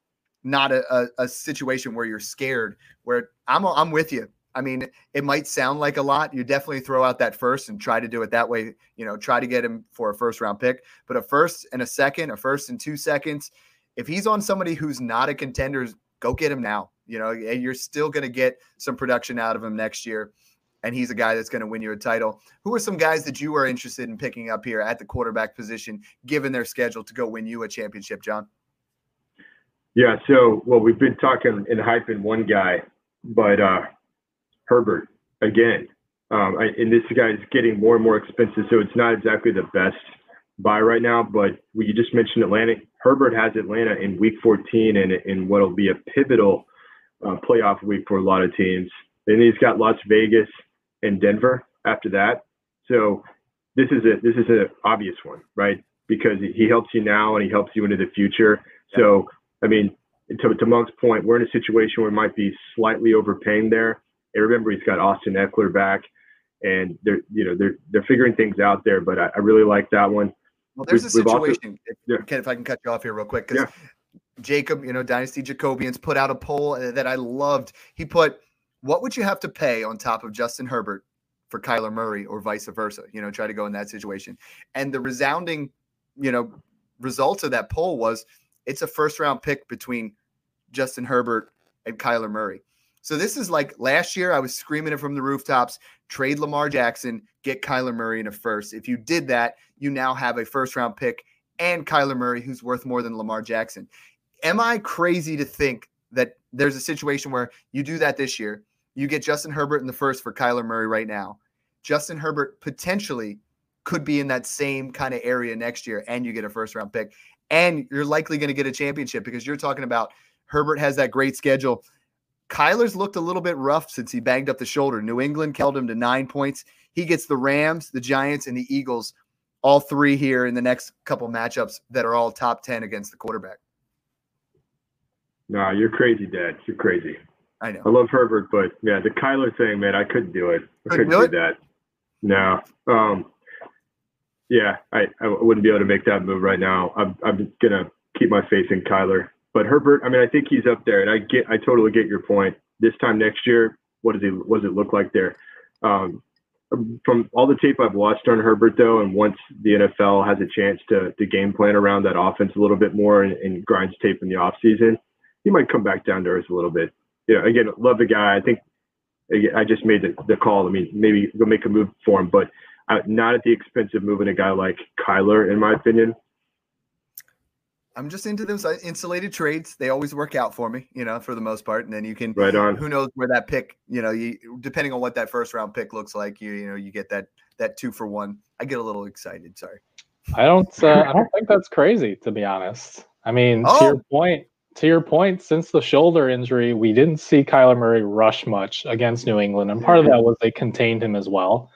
[0.44, 4.28] not a, a, a situation where you're scared, where I'm, I'm with you.
[4.54, 6.32] I mean, it might sound like a lot.
[6.32, 8.74] You definitely throw out that first and try to do it that way.
[8.96, 11.82] You know, try to get him for a first round pick, but a first and
[11.82, 13.50] a second, a first and two seconds.
[13.96, 15.86] If he's on somebody who's not a contender,
[16.20, 16.90] go get him now.
[17.06, 20.32] You know, you're still going to get some production out of him next year.
[20.82, 22.40] And he's a guy that's going to win you a title.
[22.64, 25.56] Who are some guys that you are interested in picking up here at the quarterback
[25.56, 28.46] position, given their schedule to go win you a championship, John?
[29.94, 30.16] Yeah.
[30.28, 32.82] So, well, we've been talking and hyping one guy,
[33.24, 33.82] but uh,
[34.66, 35.08] Herbert
[35.42, 35.88] again.
[36.30, 39.62] Um, I, and this guy's getting more and more expensive, so it's not exactly the
[39.72, 39.96] best
[40.58, 41.22] buy right now.
[41.22, 42.74] But you just mentioned Atlanta.
[43.00, 46.64] Herbert has Atlanta in Week 14, and in what'll be a pivotal
[47.24, 48.90] uh, playoff week for a lot of teams.
[49.26, 50.48] Then he's got Las Vegas
[51.02, 52.44] and Denver after that.
[52.88, 53.22] So
[53.74, 55.82] this is a this is an obvious one, right?
[56.08, 58.62] Because he helps you now and he helps you into the future.
[58.96, 59.28] So
[59.62, 59.96] I mean,
[60.30, 64.02] to, to Meng's point, we're in a situation where we might be slightly overpaying there.
[64.34, 66.02] And remember, he's got Austin Ekeler back,
[66.62, 69.00] and they're you know they're they're figuring things out there.
[69.00, 70.32] But I, I really like that one.
[70.76, 71.78] Well, there's a situation.
[71.86, 72.38] If, yeah.
[72.38, 74.20] if I can cut you off here real quick, because yeah.
[74.40, 77.72] Jacob, you know, Dynasty Jacobians put out a poll uh, that I loved.
[77.94, 78.40] He put,
[78.82, 81.04] "What would you have to pay on top of Justin Herbert
[81.48, 84.36] for Kyler Murray, or vice versa?" You know, try to go in that situation.
[84.74, 85.70] And the resounding,
[86.20, 86.52] you know,
[87.00, 88.26] results of that poll was
[88.66, 90.12] it's a first round pick between
[90.72, 91.52] Justin Herbert
[91.86, 92.62] and Kyler Murray.
[93.06, 95.78] So this is like last year, I was screaming it from the rooftops
[96.08, 98.74] trade Lamar Jackson, get Kyler Murray in a first.
[98.74, 101.24] If you did that, you now have a first round pick
[101.60, 103.86] and Kyler Murray, who's worth more than Lamar Jackson.
[104.42, 108.64] Am I crazy to think that there's a situation where you do that this year?
[108.96, 111.38] You get Justin Herbert in the first for Kyler Murray right now.
[111.84, 113.38] Justin Herbert potentially
[113.84, 116.74] could be in that same kind of area next year, and you get a first
[116.74, 117.12] round pick.
[117.50, 120.10] And you're likely going to get a championship because you're talking about
[120.46, 121.84] Herbert has that great schedule.
[122.48, 125.02] Kyler's looked a little bit rough since he banged up the shoulder.
[125.02, 126.64] New England held him to nine points.
[126.92, 129.14] He gets the Rams, the Giants, and the Eagles,
[129.62, 133.16] all three here in the next couple matchups that are all top 10 against the
[133.16, 133.58] quarterback.
[135.48, 136.56] No, you're crazy, Dad.
[136.66, 137.16] You're crazy.
[137.60, 137.82] I know.
[137.84, 140.62] I love Herbert, but yeah, the Kyler thing, man, I couldn't do it.
[140.86, 141.52] I couldn't, couldn't do, do that.
[142.22, 142.60] No.
[142.86, 143.26] Um,
[144.48, 146.92] yeah, I, I wouldn't be able to make that move right now.
[146.96, 149.28] I'm, I'm gonna keep my faith in Kyler.
[149.56, 152.04] But Herbert, I mean, I think he's up there, and I get, I totally get
[152.04, 152.54] your point.
[152.78, 155.38] This time next year, what does he, what does it look like there?
[155.82, 156.22] Um,
[157.06, 160.60] from all the tape I've watched on Herbert, though, and once the NFL has a
[160.60, 163.94] chance to to game plan around that offense a little bit more and, and grinds
[164.02, 164.98] tape in the offseason,
[165.42, 166.92] he might come back down to earth a little bit.
[167.26, 168.36] You know, again, love the guy.
[168.36, 168.58] I think
[169.56, 170.68] I just made the, the call.
[170.68, 172.50] I mean, maybe go make a move for him, but
[172.90, 176.14] uh, not at the expense of moving a guy like Kyler, in my opinion.
[177.96, 179.74] I'm just into those uh, insulated trades.
[179.76, 181.86] They always work out for me, you know, for the most part.
[181.86, 182.76] And then you can, right on.
[182.76, 185.92] Who knows where that pick, you know, you depending on what that first round pick
[185.94, 188.38] looks like, you you know, you get that that two for one.
[188.60, 189.58] I get a little excited.
[189.58, 189.78] Sorry.
[190.34, 190.68] I don't.
[190.82, 193.06] Uh, I don't think that's crazy, to be honest.
[193.24, 193.78] I mean, oh.
[193.78, 198.02] to your point, to your point, since the shoulder injury, we didn't see Kyler Murray
[198.02, 201.70] rush much against New England, and part of that was they contained him as well.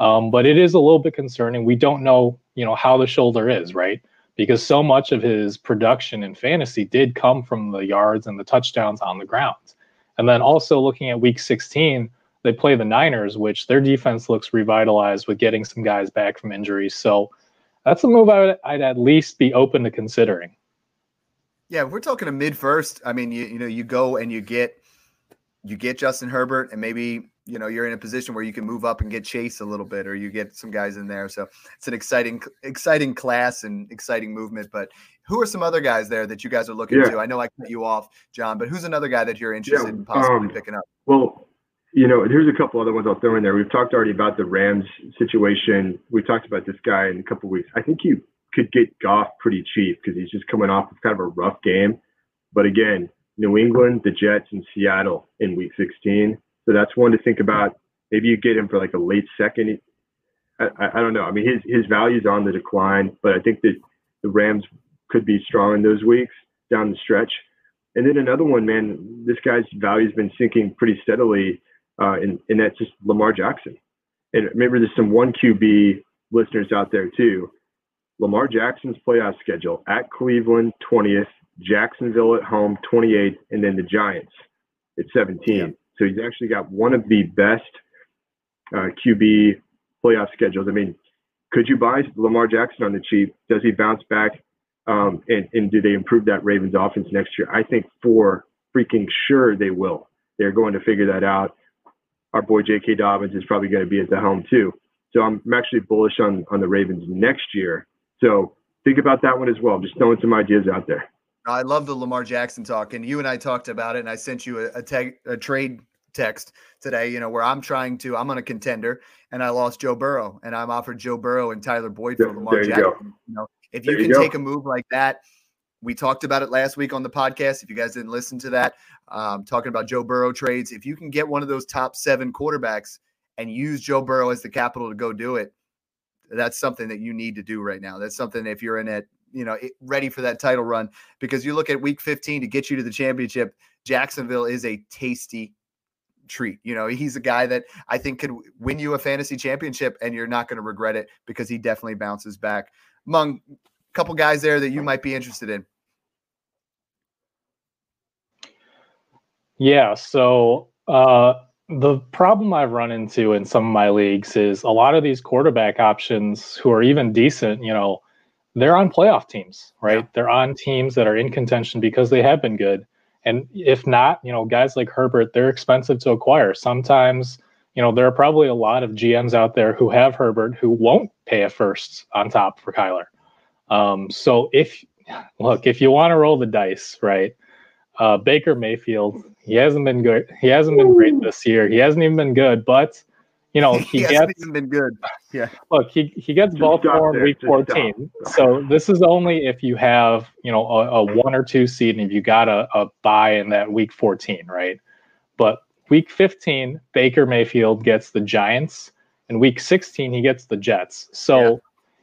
[0.00, 1.64] Um, but it is a little bit concerning.
[1.64, 4.00] We don't know, you know, how the shoulder is, right?
[4.36, 8.44] Because so much of his production in fantasy did come from the yards and the
[8.44, 9.56] touchdowns on the ground.
[10.18, 12.08] And then also looking at week 16,
[12.42, 16.52] they play the Niners, which their defense looks revitalized with getting some guys back from
[16.52, 16.94] injuries.
[16.94, 17.30] So
[17.84, 20.54] that's a move I would, I'd at least be open to considering.
[21.68, 23.00] Yeah, we're talking a mid first.
[23.04, 24.76] I mean, you you know, you go and you get
[25.64, 28.64] you get Justin Herbert and maybe you know you're in a position where you can
[28.64, 31.28] move up and get Chase a little bit, or you get some guys in there.
[31.28, 34.68] So it's an exciting, exciting class and exciting movement.
[34.72, 34.90] But
[35.26, 37.10] who are some other guys there that you guys are looking yeah.
[37.10, 37.18] to?
[37.18, 39.94] I know I cut you off, John, but who's another guy that you're interested yeah,
[39.94, 40.82] in possibly um, picking up?
[41.06, 41.48] Well,
[41.92, 43.54] you know, here's a couple other ones I'll throw in there.
[43.54, 44.84] We've talked already about the Rams
[45.18, 45.98] situation.
[46.10, 47.68] We talked about this guy in a couple weeks.
[47.76, 48.20] I think you
[48.52, 51.56] could get Goff pretty cheap because he's just coming off of kind of a rough
[51.62, 51.98] game.
[52.52, 57.18] But again, New England, the Jets, and Seattle in Week 16 so that's one to
[57.18, 57.76] think about.
[58.10, 59.78] Maybe you get him for like a late second.
[60.60, 61.22] I, I, don't know.
[61.22, 63.74] I mean, his his value's on the decline, but I think that
[64.22, 64.64] the Rams
[65.10, 66.34] could be strong in those weeks
[66.70, 67.32] down the stretch.
[67.94, 71.62] And then another one, man, this guy's value's been sinking pretty steadily,
[72.00, 73.76] uh, and, and that's just Lamar Jackson.
[74.32, 77.50] And remember, there's some one QB listeners out there too.
[78.18, 81.26] Lamar Jackson's playoff schedule at Cleveland 20th,
[81.60, 84.32] Jacksonville at home 28th, and then the Giants
[84.98, 85.56] at 17.
[85.56, 85.66] Yeah.
[85.98, 87.62] So he's actually got one of the best
[88.74, 89.60] uh, QB
[90.04, 90.66] playoff schedules.
[90.68, 90.94] I mean,
[91.52, 93.34] could you buy Lamar Jackson on the cheap?
[93.48, 94.32] Does he bounce back?
[94.86, 97.48] Um, and, and do they improve that Ravens offense next year?
[97.52, 98.44] I think for
[98.76, 100.08] freaking sure they will.
[100.38, 101.56] They're going to figure that out.
[102.34, 102.96] Our boy J.K.
[102.96, 104.72] Dobbins is probably going to be at the helm too.
[105.12, 107.86] So I'm, actually bullish on on the Ravens next year.
[108.20, 109.78] So think about that one as well.
[109.78, 111.10] Just throwing some ideas out there.
[111.46, 114.16] I love the Lamar Jackson talk, and you and I talked about it, and I
[114.16, 115.80] sent you a, a, tag, a trade
[116.12, 117.08] text today.
[117.08, 118.16] You know where I'm trying to.
[118.16, 119.00] I'm on a contender,
[119.32, 122.62] and I lost Joe Burrow, and I'm offered Joe Burrow and Tyler Boyd for Lamar
[122.62, 122.84] you Jackson.
[122.84, 123.12] Go.
[123.28, 125.20] You know, if you there can you take a move like that,
[125.82, 127.62] we talked about it last week on the podcast.
[127.62, 128.74] If you guys didn't listen to that,
[129.08, 132.32] um, talking about Joe Burrow trades, if you can get one of those top seven
[132.32, 132.98] quarterbacks
[133.38, 135.52] and use Joe Burrow as the capital to go do it,
[136.30, 137.98] that's something that you need to do right now.
[137.98, 141.54] That's something if you're in it, you know, ready for that title run, because you
[141.54, 143.54] look at week 15 to get you to the championship,
[143.84, 145.54] Jacksonville is a tasty
[146.28, 146.58] treat.
[146.64, 150.14] You know, he's a guy that I think could win you a fantasy championship and
[150.14, 152.72] you're not going to regret it because he definitely bounces back.
[153.06, 153.54] Among a
[153.94, 155.64] couple guys there that you might be interested in.
[159.58, 161.34] Yeah, so uh
[161.68, 165.20] the problem I've run into in some of my leagues is a lot of these
[165.20, 167.98] quarterback options who are even decent, you know,
[168.56, 169.98] they're on playoff teams, right?
[169.98, 170.06] Yeah.
[170.14, 172.86] They're on teams that are in contention because they have been good.
[173.24, 176.54] And if not, you know, guys like Herbert, they're expensive to acquire.
[176.54, 177.38] Sometimes,
[177.74, 180.70] you know, there are probably a lot of GMs out there who have Herbert who
[180.70, 183.04] won't pay a first on top for Kyler.
[183.68, 184.82] Um, so if
[185.38, 187.36] look, if you want to roll the dice, right?
[187.98, 190.30] Uh, Baker Mayfield, he hasn't been good.
[190.40, 191.68] He hasn't been great this year.
[191.68, 193.02] He hasn't even been good, but
[193.56, 194.98] you know he, gets even been good.
[195.32, 195.48] Yeah.
[195.70, 198.10] Look, he he gets Just Baltimore in week Just 14.
[198.26, 201.98] So this is only if you have you know a, a one or two seed
[201.98, 204.78] and if you got a, a bye in that week 14, right?
[205.38, 208.92] But week 15, Baker Mayfield gets the Giants,
[209.30, 211.08] and week 16 he gets the Jets.
[211.12, 211.40] So.
[211.40, 211.56] Yeah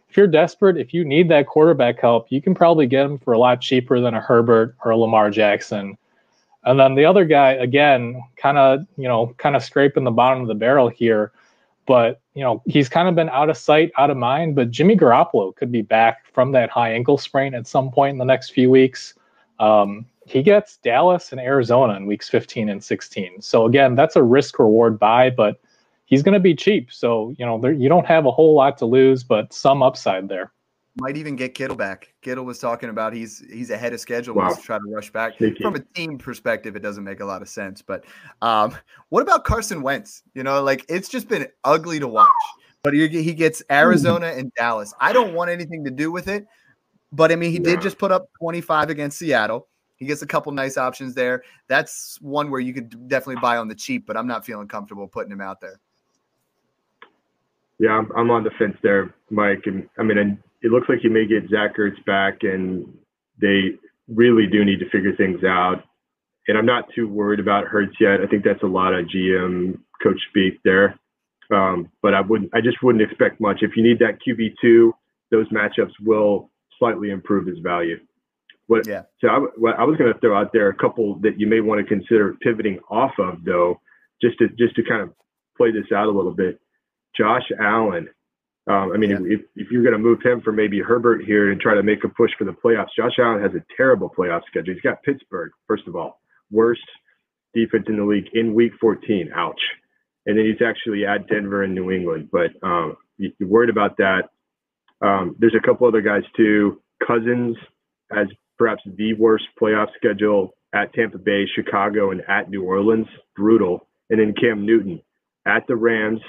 [0.10, 3.34] if you're desperate, if you need that quarterback help, you can probably get him for
[3.34, 5.98] a lot cheaper than a Herbert or a Lamar Jackson.
[6.66, 10.42] And then the other guy, again, kind of, you know, kind of scraping the bottom
[10.42, 11.32] of the barrel here.
[11.86, 14.56] But, you know, he's kind of been out of sight, out of mind.
[14.56, 18.18] But Jimmy Garoppolo could be back from that high ankle sprain at some point in
[18.18, 19.16] the next few weeks.
[19.60, 23.42] Um, he gets Dallas and Arizona in weeks 15 and 16.
[23.42, 25.60] So, again, that's a risk reward buy, but
[26.06, 26.92] he's going to be cheap.
[26.92, 30.30] So, you know, there, you don't have a whole lot to lose, but some upside
[30.30, 30.52] there.
[30.96, 32.14] Might even get Kittle back.
[32.22, 34.36] Kittle was talking about he's he's ahead of schedule.
[34.36, 34.54] Wow.
[34.54, 35.34] He's trying to rush back.
[35.60, 37.82] From a team perspective, it doesn't make a lot of sense.
[37.82, 38.06] But
[38.44, 38.78] um,
[39.10, 40.22] what about Carson Wentz?
[40.36, 42.30] You know, like it's just been ugly to watch.
[42.84, 44.94] But he, he gets Arizona and Dallas.
[45.00, 46.46] I don't want anything to do with it.
[47.14, 49.68] But I mean, he did just put up 25 against Seattle.
[49.96, 51.44] He gets a couple nice options there.
[51.68, 55.08] That's one where you could definitely buy on the cheap, but I'm not feeling comfortable
[55.08, 55.80] putting him out there.
[57.80, 59.62] Yeah, I'm, I'm on the fence there, Mike.
[59.66, 62.88] And I mean, it looks like you may get Zach Ertz back, and
[63.40, 63.76] they
[64.08, 65.84] really do need to figure things out.
[66.48, 68.22] And I'm not too worried about Hurts yet.
[68.22, 71.00] I think that's a lot of GM coach speak there.
[71.54, 73.60] Um, but I wouldn't, I just wouldn't expect much.
[73.62, 74.94] If you need that QB two,
[75.32, 76.50] those matchups will
[76.80, 77.98] slightly improve his value.
[78.68, 79.04] What, yeah.
[79.20, 81.60] So I, what I was going to throw out there a couple that you may
[81.60, 83.82] want to consider pivoting off of, though,
[84.22, 85.14] just to just to kind of
[85.58, 86.60] play this out a little bit.
[87.18, 88.08] Josh Allen.
[88.68, 89.18] Um, I mean, Yeah.
[89.26, 92.04] if, if you're going to move him for maybe Herbert here and try to make
[92.04, 94.74] a push for the playoffs, Josh Allen has a terrible playoff schedule.
[94.74, 96.82] He's got Pittsburgh, first of all, worst
[97.54, 99.32] defense in the league in week 14.
[99.36, 99.60] Ouch.
[100.26, 102.30] And then he's actually at Denver and New England.
[102.32, 104.30] But um, you- you're worried about that.
[105.02, 106.82] Um, there's a couple other guys too.
[107.06, 107.58] Cousins
[108.12, 113.08] has perhaps the worst playoff schedule at Tampa Bay, Chicago, and at New Orleans.
[113.36, 113.88] Brutal.
[114.10, 115.02] And then Cam Newton
[115.46, 116.22] at the Rams,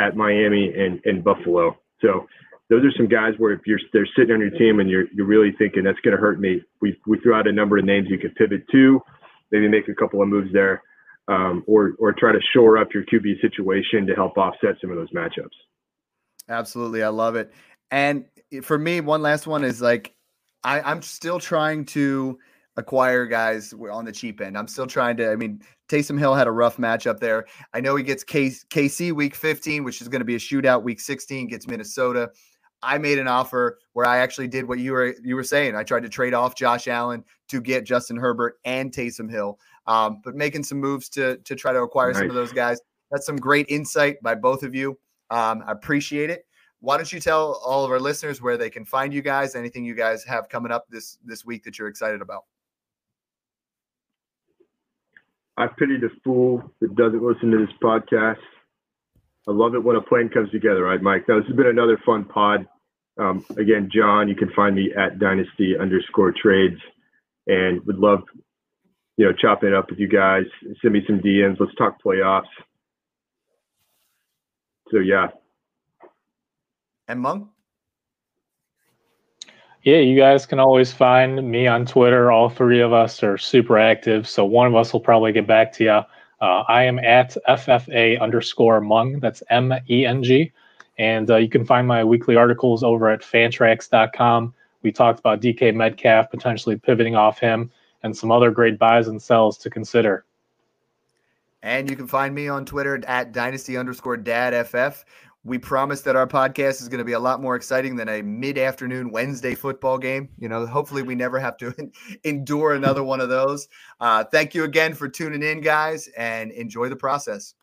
[0.00, 1.76] at Miami, and, and Buffalo.
[2.00, 2.26] So
[2.70, 5.26] those are some guys where if you're they're sitting on your team and you're you're
[5.26, 6.62] really thinking that's going to hurt me.
[6.80, 9.00] We we threw out a number of names you could pivot to,
[9.50, 10.82] maybe make a couple of moves there,
[11.28, 14.96] um, or or try to shore up your QB situation to help offset some of
[14.96, 15.56] those matchups.
[16.48, 17.02] Absolutely.
[17.02, 17.52] I love it.
[17.90, 18.24] And
[18.62, 20.14] for me, one last one is like
[20.62, 22.38] I, I'm still trying to
[22.80, 24.58] acquire guys on the cheap end.
[24.58, 27.46] I'm still trying to, I mean, Taysom Hill had a rough matchup there.
[27.72, 30.82] I know he gets K, KC week 15, which is going to be a shootout.
[30.82, 32.30] Week 16 gets Minnesota.
[32.82, 35.76] I made an offer where I actually did what you were you were saying.
[35.76, 40.20] I tried to trade off Josh Allen to get Justin Herbert and Taysom Hill, um,
[40.24, 42.80] but making some moves to to try to acquire some of those guys.
[43.10, 44.98] That's some great insight by both of you.
[45.30, 46.46] Um, I appreciate it.
[46.80, 49.54] Why don't you tell all of our listeners where they can find you guys?
[49.54, 52.44] Anything you guys have coming up this this week that you're excited about?
[55.60, 58.38] I pity the fool that doesn't listen to this podcast.
[59.46, 61.28] I love it when a plan comes together, right, Mike?
[61.28, 62.66] Now, this has been another fun pod.
[63.20, 66.80] Um, again, John, you can find me at dynasty underscore trades
[67.46, 68.20] and would love,
[69.18, 70.44] you know, chopping it up with you guys.
[70.80, 71.60] Send me some DMs.
[71.60, 72.44] Let's talk playoffs.
[74.90, 75.26] So, yeah.
[77.06, 77.50] And Meng?
[79.82, 82.30] Yeah, you guys can always find me on Twitter.
[82.30, 85.72] All three of us are super active, so one of us will probably get back
[85.74, 85.90] to you.
[85.90, 89.20] Uh, I am at FFA underscore Meng.
[89.20, 90.52] That's M E N G.
[90.98, 94.52] And uh, you can find my weekly articles over at fantrax.com.
[94.82, 97.70] We talked about DK Metcalf potentially pivoting off him
[98.02, 100.24] and some other great buys and sells to consider.
[101.62, 105.04] And you can find me on Twitter at dynasty underscore dad FF.
[105.42, 108.22] We promise that our podcast is going to be a lot more exciting than a
[108.22, 110.28] mid afternoon Wednesday football game.
[110.38, 111.74] You know, hopefully we never have to
[112.24, 113.66] endure another one of those.
[114.00, 117.54] Uh, thank you again for tuning in, guys, and enjoy the process.